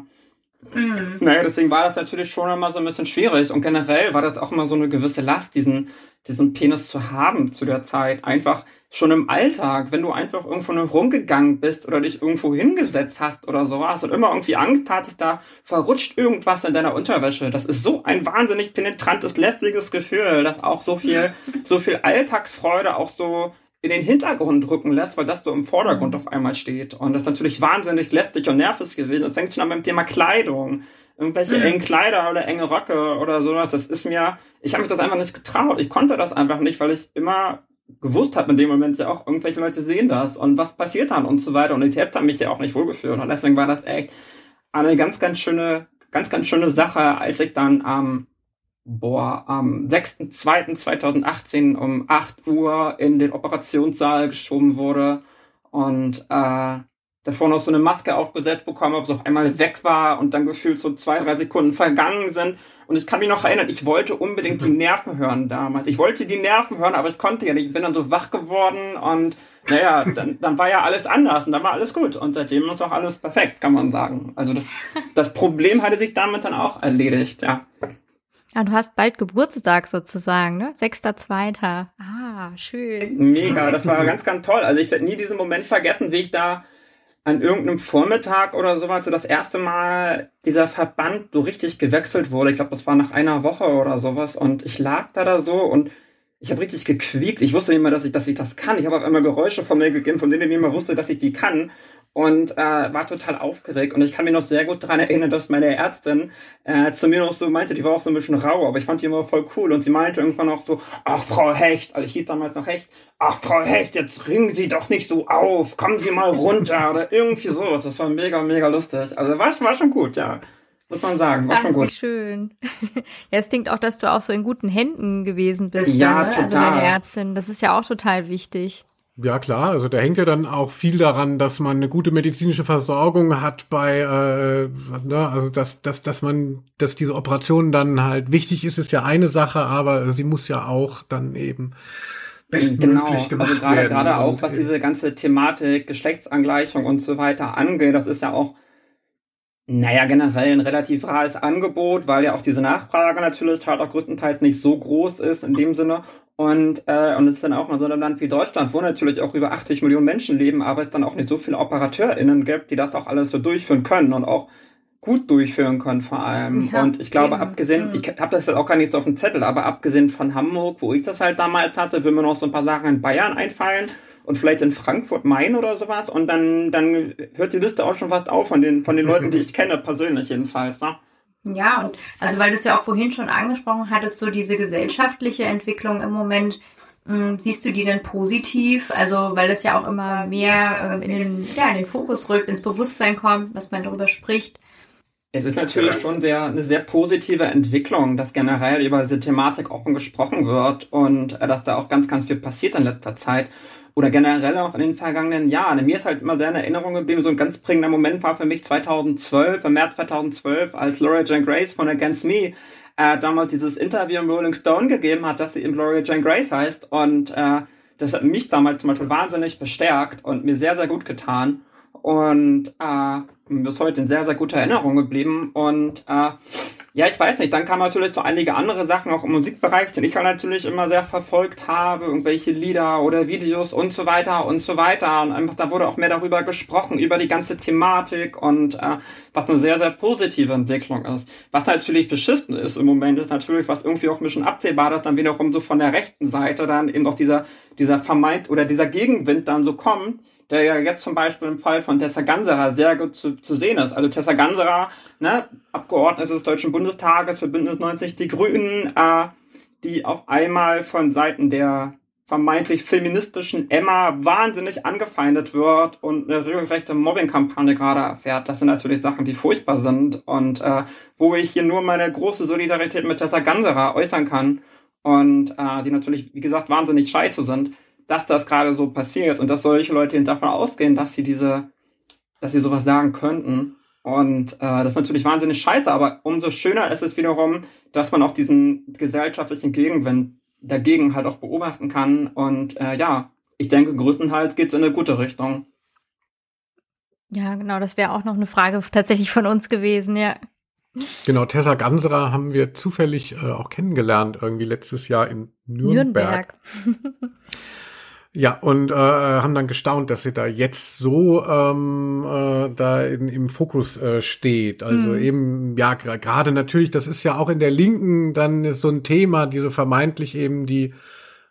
[0.74, 1.16] Mhm.
[1.20, 3.50] Naja, deswegen war das natürlich schon immer so ein bisschen schwierig.
[3.50, 5.88] Und generell war das auch immer so eine gewisse Last, diesen,
[6.26, 8.24] diesen Penis zu haben zu der Zeit.
[8.24, 13.20] Einfach schon im Alltag, wenn du einfach irgendwo nur rumgegangen bist oder dich irgendwo hingesetzt
[13.20, 17.50] hast oder sowas und immer irgendwie Angst hattest, da verrutscht irgendwas in deiner Unterwäsche.
[17.50, 21.32] Das ist so ein wahnsinnig penetrantes, lästiges Gefühl, dass auch so viel,
[21.64, 26.14] so viel Alltagsfreude auch so in den Hintergrund rücken lässt, weil das so im Vordergrund
[26.14, 26.95] auf einmal steht.
[26.95, 29.22] Und das ist natürlich wahnsinnig lästig und nervig gewesen.
[29.22, 30.83] Das fängt schon an beim Thema Kleidung.
[31.16, 31.62] Irgendwelche mhm.
[31.62, 33.72] engen Kleider oder enge Röcke oder sowas.
[33.72, 35.81] Das ist mir, ich habe mich das einfach nicht getraut.
[35.81, 37.62] Ich konnte das einfach nicht, weil ich immer
[38.01, 41.24] gewusst habe in dem Moment ja auch, irgendwelche Leute sehen das und was passiert dann
[41.24, 41.74] und so weiter.
[41.74, 43.18] Und ich habe mich ja auch nicht wohlgefühlt.
[43.18, 44.14] Und deswegen war das echt
[44.72, 48.26] eine ganz, ganz schöne, ganz, ganz schöne Sache, als ich dann am
[48.99, 55.22] boah, am 6.2.2018 um 8 Uhr in den Operationssaal geschoben wurde.
[55.70, 56.78] Und äh,
[57.22, 60.47] davor noch so eine Maske aufgesetzt bekommen habe, so auf einmal weg war und dann
[60.47, 62.59] gefühlt so zwei, drei Sekunden vergangen sind.
[62.88, 65.86] Und ich kann mich noch erinnern, ich wollte unbedingt die Nerven hören damals.
[65.86, 67.66] Ich wollte die Nerven hören, aber ich konnte ja nicht.
[67.66, 69.36] Ich bin dann so wach geworden und
[69.68, 72.16] naja, dann, dann war ja alles anders und dann war alles gut.
[72.16, 74.32] Und seitdem ist auch alles perfekt, kann man sagen.
[74.34, 74.66] Also das,
[75.14, 77.66] das Problem hatte sich damit dann auch erledigt, ja.
[78.55, 80.72] Ja, du hast bald Geburtstag sozusagen, ne?
[80.76, 81.92] Sechster, zweiter.
[81.98, 83.16] Ah, schön.
[83.30, 84.61] Mega, das war ganz, ganz toll.
[84.61, 86.64] Also ich werde nie diesen Moment vergessen, wie ich da
[87.22, 92.51] an irgendeinem Vormittag oder sowas so das erste Mal dieser Verband so richtig gewechselt wurde.
[92.51, 94.34] Ich glaube, das war nach einer Woche oder sowas.
[94.34, 95.90] Und ich lag da da so und
[96.40, 97.42] ich habe richtig gequiekt.
[97.42, 98.78] Ich wusste nicht mehr, dass ich, dass ich das kann.
[98.78, 101.11] Ich habe auf einmal Geräusche von mir gegeben, von denen ich nicht mehr wusste, dass
[101.11, 101.70] ich die kann
[102.12, 103.94] und äh, war total aufgeregt.
[103.94, 106.32] Und ich kann mich noch sehr gut daran erinnern, dass meine Ärztin
[106.64, 108.84] äh, zu mir noch so meinte, die war auch so ein bisschen rau, aber ich
[108.84, 109.72] fand die immer voll cool.
[109.72, 112.90] Und sie meinte irgendwann auch so, ach Frau Hecht, also ich hieß damals noch Hecht,
[113.18, 117.12] ach Frau Hecht, jetzt ringen Sie doch nicht so auf, kommen Sie mal runter oder
[117.12, 117.84] irgendwie sowas.
[117.84, 119.16] Das war mega, mega lustig.
[119.16, 120.40] Also war, war schon gut, ja.
[120.88, 121.86] Muss man sagen, war Ach, schon gut.
[121.86, 122.50] Wie schön.
[123.32, 125.96] Ja, es klingt auch, dass du auch so in guten Händen gewesen bist.
[125.96, 126.30] Ja, ne?
[126.30, 126.42] total.
[126.42, 127.34] Also deine Ärztin.
[127.36, 128.84] Das ist ja auch total wichtig.
[129.22, 129.70] Ja, klar.
[129.70, 133.68] Also da hängt ja dann auch viel daran, dass man eine gute medizinische Versorgung hat
[133.68, 134.68] bei, äh,
[135.04, 139.02] ne, also dass, dass, dass man, dass diese Operation dann halt wichtig ist, ist ja
[139.02, 141.72] eine Sache, aber sie muss ja auch dann eben
[142.52, 143.88] Genau, bestmöglich gemacht also gerade, werden.
[143.88, 148.54] gerade auch, was diese ganze Thematik Geschlechtsangleichung und so weiter angeht, das ist ja auch,
[149.72, 154.40] naja, generell ein relativ rares Angebot, weil ja auch diese Nachfrage natürlich halt auch größtenteils
[154.40, 156.02] nicht so groß ist in dem Sinne.
[156.36, 159.20] Und, äh, und es ist dann auch mal so ein Land wie Deutschland, wo natürlich
[159.20, 162.70] auch über 80 Millionen Menschen leben, aber es dann auch nicht so viele OperateurInnen gibt,
[162.70, 164.48] die das auch alles so durchführen können und auch
[165.02, 166.68] gut durchführen können vor allem.
[166.72, 167.42] Ja, und ich glaube, eben.
[167.42, 167.94] abgesehen, Mhm.
[167.94, 170.78] ich habe das jetzt auch gar nicht so auf dem Zettel, aber abgesehen von Hamburg,
[170.80, 173.36] wo ich das halt damals hatte, will mir noch so ein paar Sachen in Bayern
[173.36, 173.88] einfallen
[174.31, 176.09] und vielleicht in Frankfurt Main oder sowas.
[176.09, 179.33] Und dann, dann hört die Liste auch schon fast auf von den, von den Leuten,
[179.33, 180.81] die ich kenne, persönlich jedenfalls.
[180.81, 180.97] Ne?
[181.43, 185.45] Ja, und also weil du es ja auch vorhin schon angesprochen hattest, so diese gesellschaftliche
[185.45, 186.61] Entwicklung im Moment,
[187.07, 188.93] mh, siehst du die denn positiv?
[188.93, 192.49] Also weil es ja auch immer mehr ähm, in, den, ja, in den Fokus rückt,
[192.49, 194.61] ins Bewusstsein kommt, dass man darüber spricht.
[195.33, 199.95] Es ist natürlich schon sehr, eine sehr positive Entwicklung, dass generell über diese Thematik offen
[199.95, 203.49] gesprochen wird und äh, dass da auch ganz, ganz viel passiert in letzter Zeit.
[204.01, 205.84] Oder generell auch in den vergangenen Jahren.
[205.84, 208.46] Mir ist halt immer sehr in Erinnerung geblieben, so ein ganz prägender Moment war für
[208.46, 212.55] mich 2012, im März 2012, als Laura Jane Grace von Against Me
[212.96, 216.51] äh, damals dieses Interview im Rolling Stone gegeben hat, dass sie eben Laura Jane Grace
[216.51, 216.90] heißt.
[216.90, 217.61] Und äh,
[217.98, 221.61] das hat mich damals zum Beispiel wahnsinnig bestärkt und mir sehr, sehr gut getan.
[221.92, 223.20] Und äh,
[223.51, 225.51] bis heute in sehr, sehr guter Erinnerung geblieben.
[225.53, 226.30] Und äh,
[226.93, 230.03] ja, ich weiß nicht, dann kamen natürlich so einige andere Sachen auch im Musikbereich, den
[230.03, 234.59] ich halt natürlich immer sehr verfolgt habe, irgendwelche Lieder oder Videos und so weiter und
[234.59, 235.22] so weiter.
[235.22, 238.97] Und einfach, da wurde auch mehr darüber gesprochen, über die ganze Thematik und äh,
[239.32, 241.28] was eine sehr, sehr positive Entwicklung ist.
[241.53, 245.03] Was natürlich beschissen ist im Moment, ist natürlich, was irgendwie auch ein bisschen absehbar ist,
[245.03, 247.47] dann wiederum so von der rechten Seite dann eben doch dieser,
[247.78, 250.20] dieser vermeint oder dieser Gegenwind dann so kommt,
[250.51, 253.78] der ja jetzt zum Beispiel im Fall von Tessa Ganserer sehr gut zu, zu sehen
[253.78, 253.92] ist.
[253.92, 254.90] Also Tessa Ganserer,
[255.20, 259.28] ne, Abgeordnete des Deutschen Bundestages für Bündnis 90 Die Grünen, äh,
[259.84, 261.94] die auf einmal von Seiten der
[262.26, 268.48] vermeintlich feministischen Emma wahnsinnig angefeindet wird und eine regelrechte Mobbing-Kampagne gerade erfährt.
[268.48, 270.84] Das sind natürlich Sachen, die furchtbar sind und äh,
[271.18, 274.61] wo ich hier nur meine große Solidarität mit Tessa Ganserer äußern kann
[275.03, 277.72] und äh, die natürlich, wie gesagt, wahnsinnig scheiße sind
[278.11, 281.70] dass das gerade so passiert und dass solche Leute eben davon ausgehen, dass sie diese,
[282.40, 283.76] dass sie sowas sagen könnten.
[284.02, 287.61] Und äh, das ist natürlich wahnsinnig scheiße, aber umso schöner ist es wiederum,
[287.92, 292.26] dass man auch diesen gesellschaftlichen Gegenwind dagegen halt auch beobachten kann.
[292.26, 295.66] Und äh, ja, ich denke, größtenteils geht's in eine gute Richtung.
[297.28, 300.34] Ja, genau, das wäre auch noch eine Frage tatsächlich von uns gewesen, ja.
[301.26, 306.54] Genau, Tessa Ganserer haben wir zufällig äh, auch kennengelernt, irgendwie letztes Jahr in Nürnberg.
[306.84, 307.34] Nürnberg.
[308.33, 313.26] Ja, und äh, haben dann gestaunt, dass sie da jetzt so ähm, äh, da in,
[313.28, 314.85] im Fokus äh, steht.
[314.85, 315.18] Also Mhm.
[315.18, 319.47] eben, ja, gerade natürlich, das ist ja auch in der Linken dann so ein Thema,
[319.47, 320.95] diese vermeintlich eben die,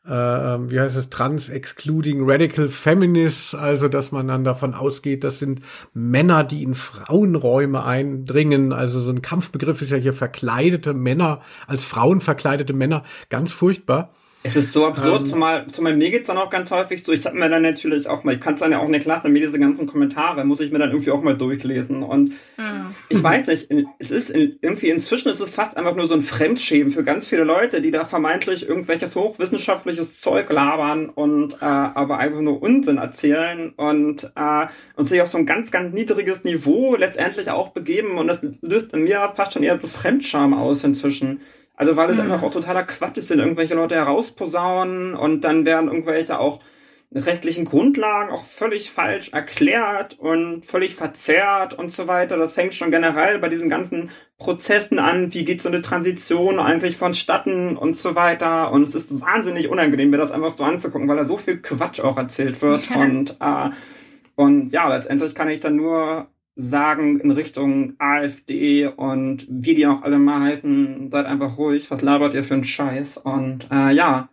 [0.05, 5.59] äh, wie heißt es, Trans-Excluding Radical Feminists, also dass man dann davon ausgeht, das sind
[5.93, 8.71] Männer, die in Frauenräume eindringen.
[8.71, 14.13] Also so ein Kampfbegriff ist ja hier verkleidete Männer, als Frauen verkleidete Männer, ganz furchtbar.
[14.41, 17.25] Es ist so absurd, ähm, zumal, zumal mir geht's dann auch ganz häufig so, ich
[17.25, 19.27] habe mir dann natürlich auch mal, ich kann es dann ja auch in der Klasse,
[19.27, 22.03] mir diese ganzen Kommentare, muss ich mir dann irgendwie auch mal durchlesen.
[22.03, 22.95] Und mhm.
[23.09, 23.67] ich weiß nicht,
[23.99, 27.43] es ist irgendwie inzwischen ist es fast einfach nur so ein Fremdschämen für ganz viele
[27.43, 33.73] Leute, die da vermeintlich irgendwelches hochwissenschaftliches Zeug labern und äh, aber einfach nur Unsinn erzählen
[33.75, 38.17] und, äh, und sich auf so ein ganz, ganz niedriges Niveau letztendlich auch begeben.
[38.17, 41.41] Und das löst in mir fast schon eher so Fremdscham aus inzwischen.
[41.79, 42.23] Also weil es mhm.
[42.23, 46.59] einfach auch totaler Quatsch ist, wenn irgendwelche Leute herausposaunen und dann werden irgendwelche auch
[47.15, 52.35] rechtlichen Grundlagen auch völlig falsch erklärt und völlig verzerrt und so weiter.
[52.35, 55.33] Das fängt schon generell bei diesen ganzen Prozessen an.
[55.33, 58.73] Wie geht so eine Transition eigentlich vonstatten und so weiter.
[58.73, 62.01] Und es ist wahnsinnig unangenehm, mir das einfach so anzugucken, weil da so viel Quatsch
[62.01, 62.93] auch erzählt wird.
[62.93, 63.69] und, äh,
[64.35, 66.27] und ja, letztendlich kann ich dann nur
[66.59, 72.01] sagen in Richtung AfD und wie die auch alle mal halten, seid einfach ruhig, was
[72.01, 73.17] labert ihr für einen Scheiß?
[73.17, 74.29] Und äh, ja,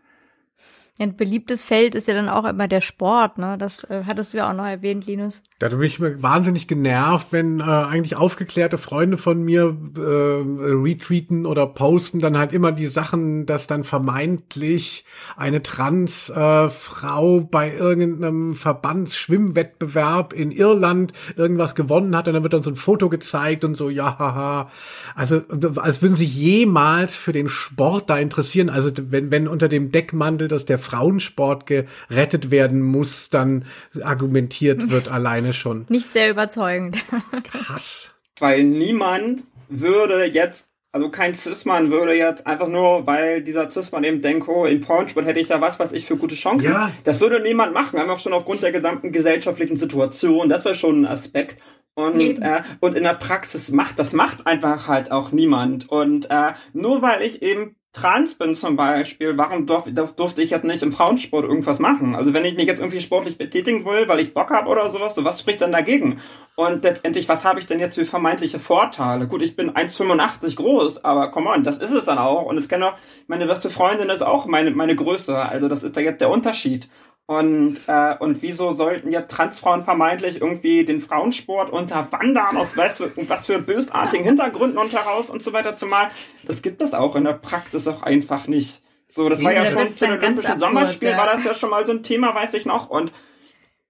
[0.99, 3.57] ein beliebtes Feld ist ja dann auch immer der Sport, ne?
[3.59, 5.43] Das äh, hattest du ja auch noch erwähnt, Linus.
[5.59, 11.45] Da bin ich mir wahnsinnig genervt, wenn äh, eigentlich aufgeklärte Freunde von mir äh, retweeten
[11.45, 15.05] oder posten dann halt immer die Sachen, dass dann vermeintlich
[15.37, 22.63] eine Transfrau äh, bei irgendeinem Verbandsschwimmwettbewerb in Irland irgendwas gewonnen hat und dann wird dann
[22.63, 24.71] so ein Foto gezeigt und so, ja, haha.
[25.15, 25.43] Also
[25.77, 28.71] als würden sich jemals für den Sport da interessieren.
[28.71, 33.66] Also wenn, wenn unter dem Deckmantel, dass der Frauensport gerettet werden muss, dann
[34.03, 35.87] argumentiert wird alleine schon.
[35.89, 37.05] Nicht sehr überzeugend.
[37.51, 38.11] Krass.
[38.39, 40.66] Weil niemand würde jetzt
[40.97, 45.26] also kein Cis-Mann würde jetzt einfach nur, weil dieser Cis-Mann eben denkt, oh, im Frauensport
[45.26, 46.70] hätte ich ja was, was ich für gute Chancen.
[46.70, 46.91] Ja.
[47.05, 50.49] Das würde niemand machen, einfach schon aufgrund der gesamten gesellschaftlichen Situation.
[50.49, 51.62] Das wäre schon ein Aspekt.
[51.93, 55.91] Und, äh, und in der Praxis macht, das macht einfach halt auch niemand.
[55.91, 59.84] Und äh, nur weil ich eben trans bin zum Beispiel, warum durf,
[60.16, 62.14] durfte ich jetzt nicht im Frauensport irgendwas machen?
[62.14, 65.14] Also wenn ich mich jetzt irgendwie sportlich betätigen will, weil ich Bock habe oder sowas,
[65.14, 66.20] so was spricht dann dagegen?
[66.57, 69.26] Und letztendlich, was habe ich denn jetzt für vermeintliche Vorteile?
[69.26, 72.45] Gut, ich bin 1,85 groß, aber come on, das ist es dann auch.
[72.45, 72.95] Und es kann auch,
[73.26, 75.37] meine beste Freundin ist auch meine, meine Größe.
[75.37, 76.89] Also das ist da jetzt der Unterschied.
[77.27, 83.11] Und, äh, und wieso sollten jetzt Transfrauen vermeintlich irgendwie den Frauensport unterwandern, aus was für,
[83.29, 86.11] was für bösartigen Hintergründen und heraus und so weiter zumal?
[86.45, 88.83] Das gibt es auch in der Praxis auch einfach nicht.
[89.09, 91.20] So, das war ja schon zu den Olympischen Sommerspielen, ja.
[91.20, 92.91] war das ja schon mal so ein Thema, weiß ich noch.
[92.91, 93.12] Und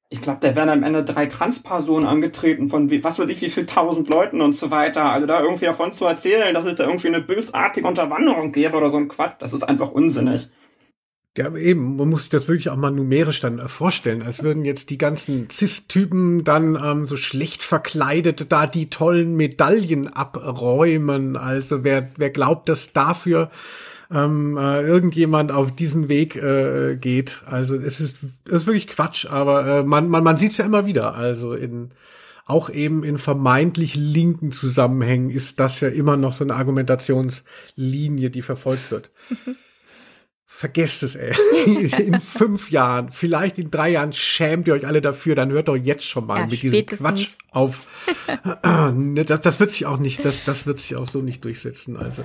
[0.08, 3.50] ich glaube, da werden am Ende drei Transpersonen angetreten von wie, was weiß ich, wie
[3.50, 5.04] viel tausend Leuten und so weiter.
[5.04, 8.90] Also da irgendwie davon zu erzählen, dass es da irgendwie eine bösartige Unterwanderung gäbe oder
[8.90, 10.48] so ein Quatsch, das ist einfach unsinnig.
[11.36, 14.64] Ja, eben, man muss sich das wirklich auch mal numerisch dann äh, vorstellen, als würden
[14.64, 21.36] jetzt die ganzen Cis-Typen dann ähm, so schlecht verkleidet da die tollen Medaillen abräumen.
[21.36, 23.50] Also wer, wer glaubt, dass dafür
[24.10, 27.42] ähm, äh, irgendjemand auf diesen Weg äh, geht.
[27.44, 28.16] Also es ist,
[28.46, 31.14] es ist wirklich Quatsch, aber äh, man, man, man sieht es ja immer wieder.
[31.14, 31.90] Also in
[32.46, 38.42] auch eben in vermeintlich linken Zusammenhängen ist das ja immer noch so eine Argumentationslinie, die
[38.42, 39.10] verfolgt wird.
[40.58, 41.34] Vergesst es, ey.
[41.98, 45.76] In fünf Jahren, vielleicht in drei Jahren schämt ihr euch alle dafür, dann hört doch
[45.76, 47.82] jetzt schon mal ja, mit diesem Quatsch auf.
[48.94, 51.98] Ne, das, das wird sich auch nicht, das, das wird sich auch so nicht durchsetzen,
[51.98, 52.22] also.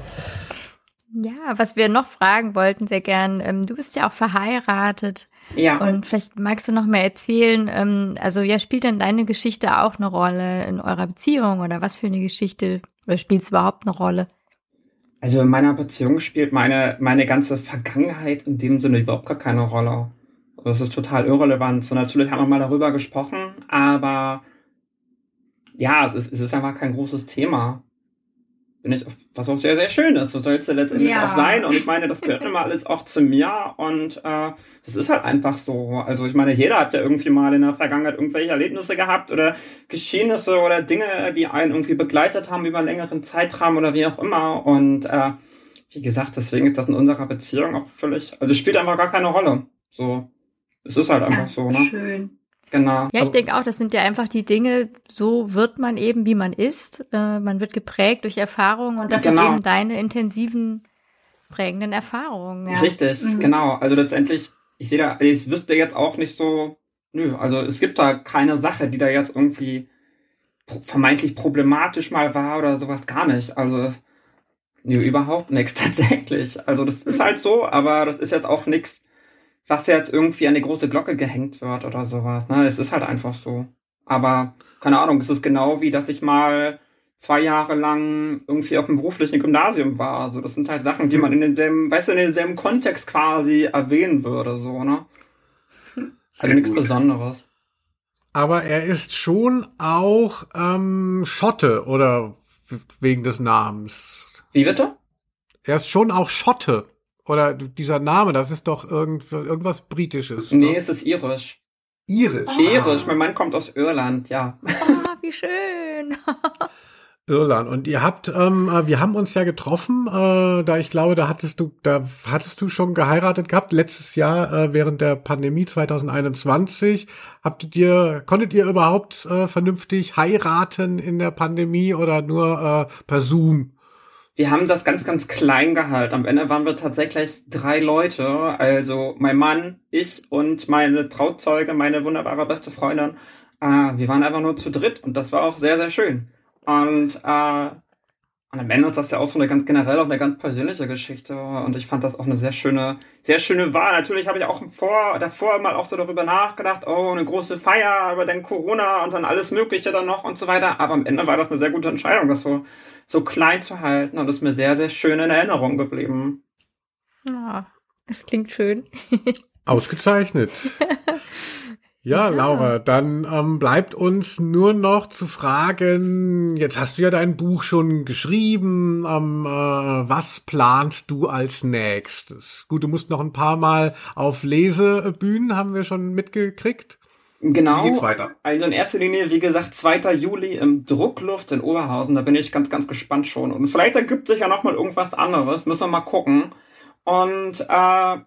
[1.14, 5.26] Ja, was wir noch fragen wollten, sehr gern, ähm, du bist ja auch verheiratet.
[5.58, 5.78] Ja.
[5.80, 9.98] Und vielleicht magst du noch mehr erzählen, ähm, also ja, spielt denn deine Geschichte auch
[9.98, 13.96] eine Rolle in eurer Beziehung oder was für eine Geschichte, oder spielt es überhaupt eine
[13.96, 14.28] Rolle?
[15.22, 19.62] Also in meiner Beziehung spielt meine, meine ganze Vergangenheit in dem Sinne überhaupt gar keine
[19.62, 20.12] Rolle.
[20.64, 21.84] Das ist total irrelevant.
[21.84, 24.44] So natürlich haben wir mal darüber gesprochen, aber
[25.78, 27.84] ja, es ist, es ist einfach kein großes Thema
[28.82, 29.06] bin ich,
[29.36, 30.34] was auch sehr, sehr schön ist.
[30.34, 31.28] Das soll es ja letztendlich ja.
[31.28, 31.64] auch sein.
[31.66, 33.74] Und ich meine, das gehört immer alles auch zu mir.
[33.78, 34.52] Und äh,
[34.86, 36.04] das ist halt einfach so.
[36.06, 39.56] Also ich meine, jeder hat ja irgendwie mal in der Vergangenheit irgendwelche Erlebnisse gehabt oder
[39.88, 41.06] Geschehnisse oder Dinge,
[41.36, 44.66] die einen irgendwie begleitet haben über einen längeren Zeitraum oder wie auch immer.
[44.66, 45.32] Und äh,
[45.92, 49.12] wie gesagt, deswegen ist das in unserer Beziehung auch völlig, also es spielt einfach gar
[49.12, 49.66] keine Rolle.
[49.90, 50.30] So,
[50.84, 51.80] es ist halt einfach ja, so, ne?
[51.90, 52.41] Schön.
[52.72, 53.10] Genau.
[53.14, 56.36] Ja, ich denke auch, das sind ja einfach die Dinge, so wird man eben, wie
[56.36, 57.06] man ist.
[57.12, 59.42] Äh, man wird geprägt durch Erfahrungen und das genau.
[59.44, 60.88] sind eben deine intensiven,
[61.50, 62.70] prägenden Erfahrungen.
[62.70, 62.80] Ja.
[62.80, 63.40] Richtig, mhm.
[63.40, 63.74] genau.
[63.74, 66.78] Also letztendlich, ich sehe da, es wird ja jetzt auch nicht so,
[67.12, 69.90] nö, also es gibt da keine Sache, die da jetzt irgendwie
[70.86, 73.58] vermeintlich problematisch mal war oder sowas gar nicht.
[73.58, 73.94] Also,
[74.84, 76.68] nö, überhaupt nichts tatsächlich.
[76.68, 79.02] Also das ist halt so, aber das ist jetzt auch nichts,
[79.68, 82.48] was jetzt irgendwie an die große Glocke gehängt wird oder sowas.
[82.50, 82.66] Ne?
[82.66, 83.68] Es ist halt einfach so.
[84.06, 86.80] Aber keine Ahnung, es ist genau wie, dass ich mal
[87.18, 90.22] zwei Jahre lang irgendwie auf dem beruflichen Gymnasium war.
[90.22, 93.64] Also das sind halt Sachen, die man in demselben, weißt du, in demselben Kontext quasi
[93.66, 95.06] erwähnen würde, so, ne?
[96.40, 97.46] Also nichts Besonderes.
[98.34, 102.36] Aber er ist schon auch ähm, Schotte oder
[103.00, 104.28] wegen des Namens.
[104.52, 104.96] Wie bitte?
[105.64, 106.88] Er ist schon auch Schotte.
[107.26, 110.52] Oder dieser Name, das ist doch irgend, irgendwas Britisches.
[110.52, 110.76] Nee, ne?
[110.76, 111.62] es ist irisch.
[112.08, 112.52] Irisch.
[112.58, 112.62] Ah.
[112.62, 113.06] Irisch.
[113.06, 114.58] Mein Mann kommt aus Irland, ja.
[114.64, 116.18] Oh, wie schön.
[117.28, 117.70] Irland.
[117.70, 121.28] Und ihr habt, ähm, äh, wir haben uns ja getroffen, äh, da ich glaube, da
[121.28, 127.08] hattest du, da hattest du schon geheiratet gehabt, letztes Jahr äh, während der Pandemie 2021.
[127.44, 133.20] Habt ihr, konntet ihr überhaupt äh, vernünftig heiraten in der Pandemie oder nur äh, per
[133.20, 133.74] Zoom?
[134.36, 136.14] Wir haben das ganz, ganz klein gehalten.
[136.16, 138.28] Am Ende waren wir tatsächlich drei Leute.
[138.28, 143.18] Also mein Mann, ich und meine Trauzeuge, meine wunderbare beste Freundin.
[143.60, 143.66] Äh,
[143.98, 146.30] wir waren einfach nur zu dritt und das war auch sehr, sehr schön.
[146.66, 147.70] Und, äh,
[148.54, 150.86] und am Ende ist das ja auch so eine ganz generell auch eine ganz persönliche
[150.86, 151.34] Geschichte.
[151.34, 153.94] Und ich fand das auch eine sehr schöne, sehr schöne Wahl.
[153.94, 157.94] Natürlich habe ich auch vor, davor mal auch so darüber nachgedacht, oh, eine große Feier,
[157.94, 160.82] aber dann Corona und dann alles Mögliche dann noch und so weiter.
[160.82, 162.66] Aber am Ende war das eine sehr gute Entscheidung, das so,
[163.08, 166.44] so klein zu halten und ist mir sehr, sehr schön in Erinnerung geblieben.
[167.30, 167.64] Ja,
[168.06, 168.86] es klingt schön.
[169.66, 170.52] Ausgezeichnet.
[172.04, 177.38] Ja, Laura, dann ähm, bleibt uns nur noch zu fragen, jetzt hast du ja dein
[177.38, 179.50] Buch schon geschrieben, ähm, äh,
[180.10, 182.66] was planst du als nächstes?
[182.68, 186.98] Gut, du musst noch ein paar Mal auf Lesebühnen, haben wir schon mitgekriegt.
[187.40, 187.84] Genau.
[187.84, 188.32] Wie geht's weiter?
[188.42, 190.14] Also in erster Linie, wie gesagt, 2.
[190.14, 193.52] Juli im Druckluft in Oberhausen, da bin ich ganz, ganz gespannt schon.
[193.52, 196.46] Und vielleicht ergibt sich ja noch mal irgendwas anderes, müssen wir mal gucken.
[197.04, 197.66] Und äh,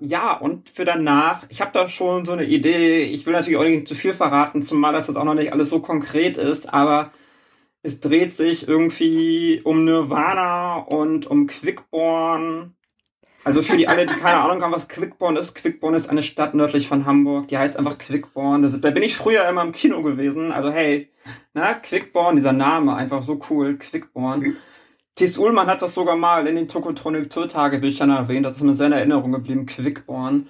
[0.01, 3.65] ja, und für danach, ich habe da schon so eine Idee, ich will natürlich auch
[3.65, 7.13] nicht zu viel verraten, zumal das jetzt auch noch nicht alles so konkret ist, aber
[7.83, 12.75] es dreht sich irgendwie um Nirvana und um Quickborn.
[13.45, 16.55] Also für die alle, die keine Ahnung haben, was Quickborn ist, Quickborn ist eine Stadt
[16.55, 18.81] nördlich von Hamburg, die heißt einfach Quickborn.
[18.81, 21.11] Da bin ich früher immer im Kino gewesen, also hey,
[21.53, 24.57] na, Quickborn, dieser Name, einfach so cool, Quickborn.
[25.17, 28.93] Thies Ullmann hat das sogar mal in den Tokotronic-Tagebüchern erwähnt, das ist mir sehr in
[28.93, 30.49] Erinnerung geblieben, Quickborn.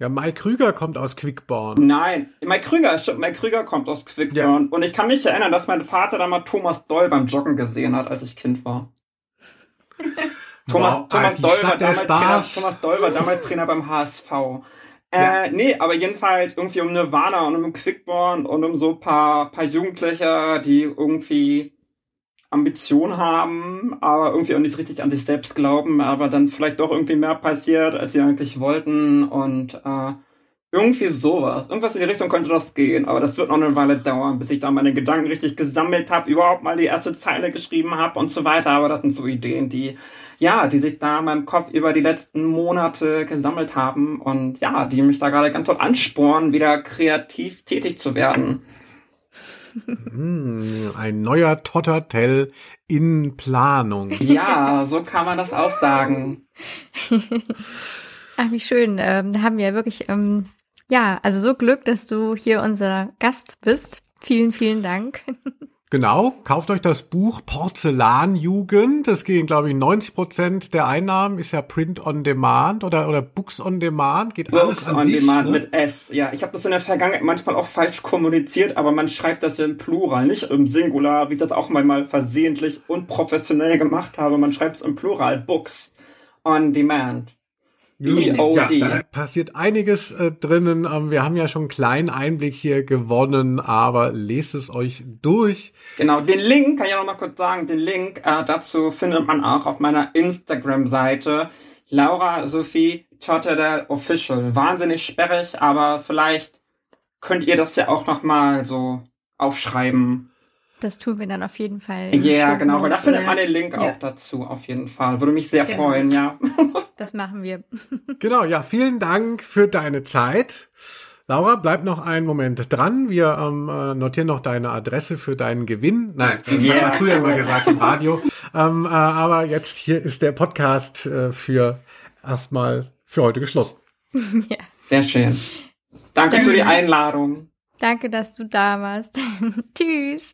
[0.00, 1.86] Ja, Mike Krüger kommt aus Quickborn.
[1.86, 4.64] Nein, Mike Krüger, stimmt, Mike Krüger kommt aus Quickborn.
[4.64, 4.68] Ja.
[4.70, 7.94] Und ich kann mich erinnern, dass mein Vater da mal Thomas Doll beim Joggen gesehen
[7.94, 8.92] hat, als ich Kind war.
[10.68, 14.32] Thomas, wow, Thomas, Doll war damals Trainer, Thomas Doll war damals Trainer beim HSV.
[15.10, 15.48] Äh, ja.
[15.52, 19.64] nee, aber jedenfalls irgendwie um Nirvana und um Quickborn und um so ein paar, paar
[19.64, 21.73] Jugendliche, die irgendwie
[22.54, 26.90] Ambition haben, aber irgendwie auch nicht richtig an sich selbst glauben, aber dann vielleicht doch
[26.90, 30.12] irgendwie mehr passiert, als sie eigentlich wollten und äh,
[30.74, 31.68] irgendwie sowas.
[31.68, 34.50] Irgendwas in die Richtung könnte das gehen, aber das wird noch eine Weile dauern, bis
[34.50, 38.30] ich da meine Gedanken richtig gesammelt habe, überhaupt mal die erste Zeile geschrieben habe und
[38.32, 38.70] so weiter.
[38.70, 39.96] Aber das sind so Ideen, die,
[40.38, 44.84] ja, die sich da in meinem Kopf über die letzten Monate gesammelt haben und ja,
[44.84, 48.62] die mich da gerade ganz toll anspornen, wieder kreativ tätig zu werden.
[49.86, 52.52] Hm, ein neuer Tottertell
[52.86, 54.10] in Planung.
[54.20, 56.46] Ja, so kann man das auch sagen.
[58.36, 58.96] Ach, wie schön.
[58.98, 60.46] Ähm, da haben wir wirklich, ähm,
[60.88, 64.02] ja, also so Glück, dass du hier unser Gast bist.
[64.20, 65.22] Vielen, vielen Dank.
[65.94, 69.06] Genau, kauft euch das Buch Porzellanjugend.
[69.06, 73.22] Das gehen, glaube ich, 90 Prozent der Einnahmen ist ja Print on Demand oder, oder
[73.22, 74.34] Books on Demand.
[74.34, 75.50] Geht Books alles on dich, Demand ne?
[75.52, 76.06] mit S.
[76.10, 79.56] Ja, ich habe das in der Vergangenheit manchmal auch falsch kommuniziert, aber man schreibt das
[79.60, 84.36] im Plural, nicht im Singular, wie ich das auch mal versehentlich und professionell gemacht habe.
[84.36, 85.94] Man schreibt es im Plural, Books
[86.42, 87.36] on Demand.
[88.80, 90.84] Ja, da passiert einiges äh, drinnen.
[90.90, 95.72] Ähm, wir haben ja schon einen kleinen Einblick hier gewonnen, aber lest es euch durch.
[95.96, 99.26] Genau, den Link, kann ich ja noch mal kurz sagen, den Link äh, dazu findet
[99.26, 101.50] man auch auf meiner Instagram-Seite.
[101.88, 104.54] Laura Sophie Totterdale Official.
[104.54, 106.60] Wahnsinnig sperrig, aber vielleicht
[107.20, 109.02] könnt ihr das ja auch noch mal so
[109.38, 110.33] aufschreiben.
[110.84, 112.14] Das tun wir dann auf jeden Fall.
[112.14, 113.80] Ja, yeah, genau, weil da findet man den Link ja.
[113.80, 115.18] auch dazu, auf jeden Fall.
[115.18, 115.78] Würde mich sehr genau.
[115.78, 116.38] freuen, ja.
[116.98, 117.64] das machen wir.
[118.18, 120.68] genau, ja, vielen Dank für deine Zeit.
[121.26, 123.08] Laura, bleib noch einen Moment dran.
[123.08, 126.12] Wir ähm, äh, notieren noch deine Adresse für deinen Gewinn.
[126.16, 126.74] Nein, das yeah.
[126.74, 128.20] haben wir früher immer gesagt im Radio.
[128.54, 131.78] ähm, äh, aber jetzt hier ist der Podcast äh, für
[132.22, 133.78] erstmal für heute geschlossen.
[134.12, 134.58] ja.
[134.84, 135.40] Sehr schön.
[136.12, 137.48] Danke für die Einladung.
[137.78, 139.18] Danke, dass du da warst.
[139.74, 140.32] Tschüss.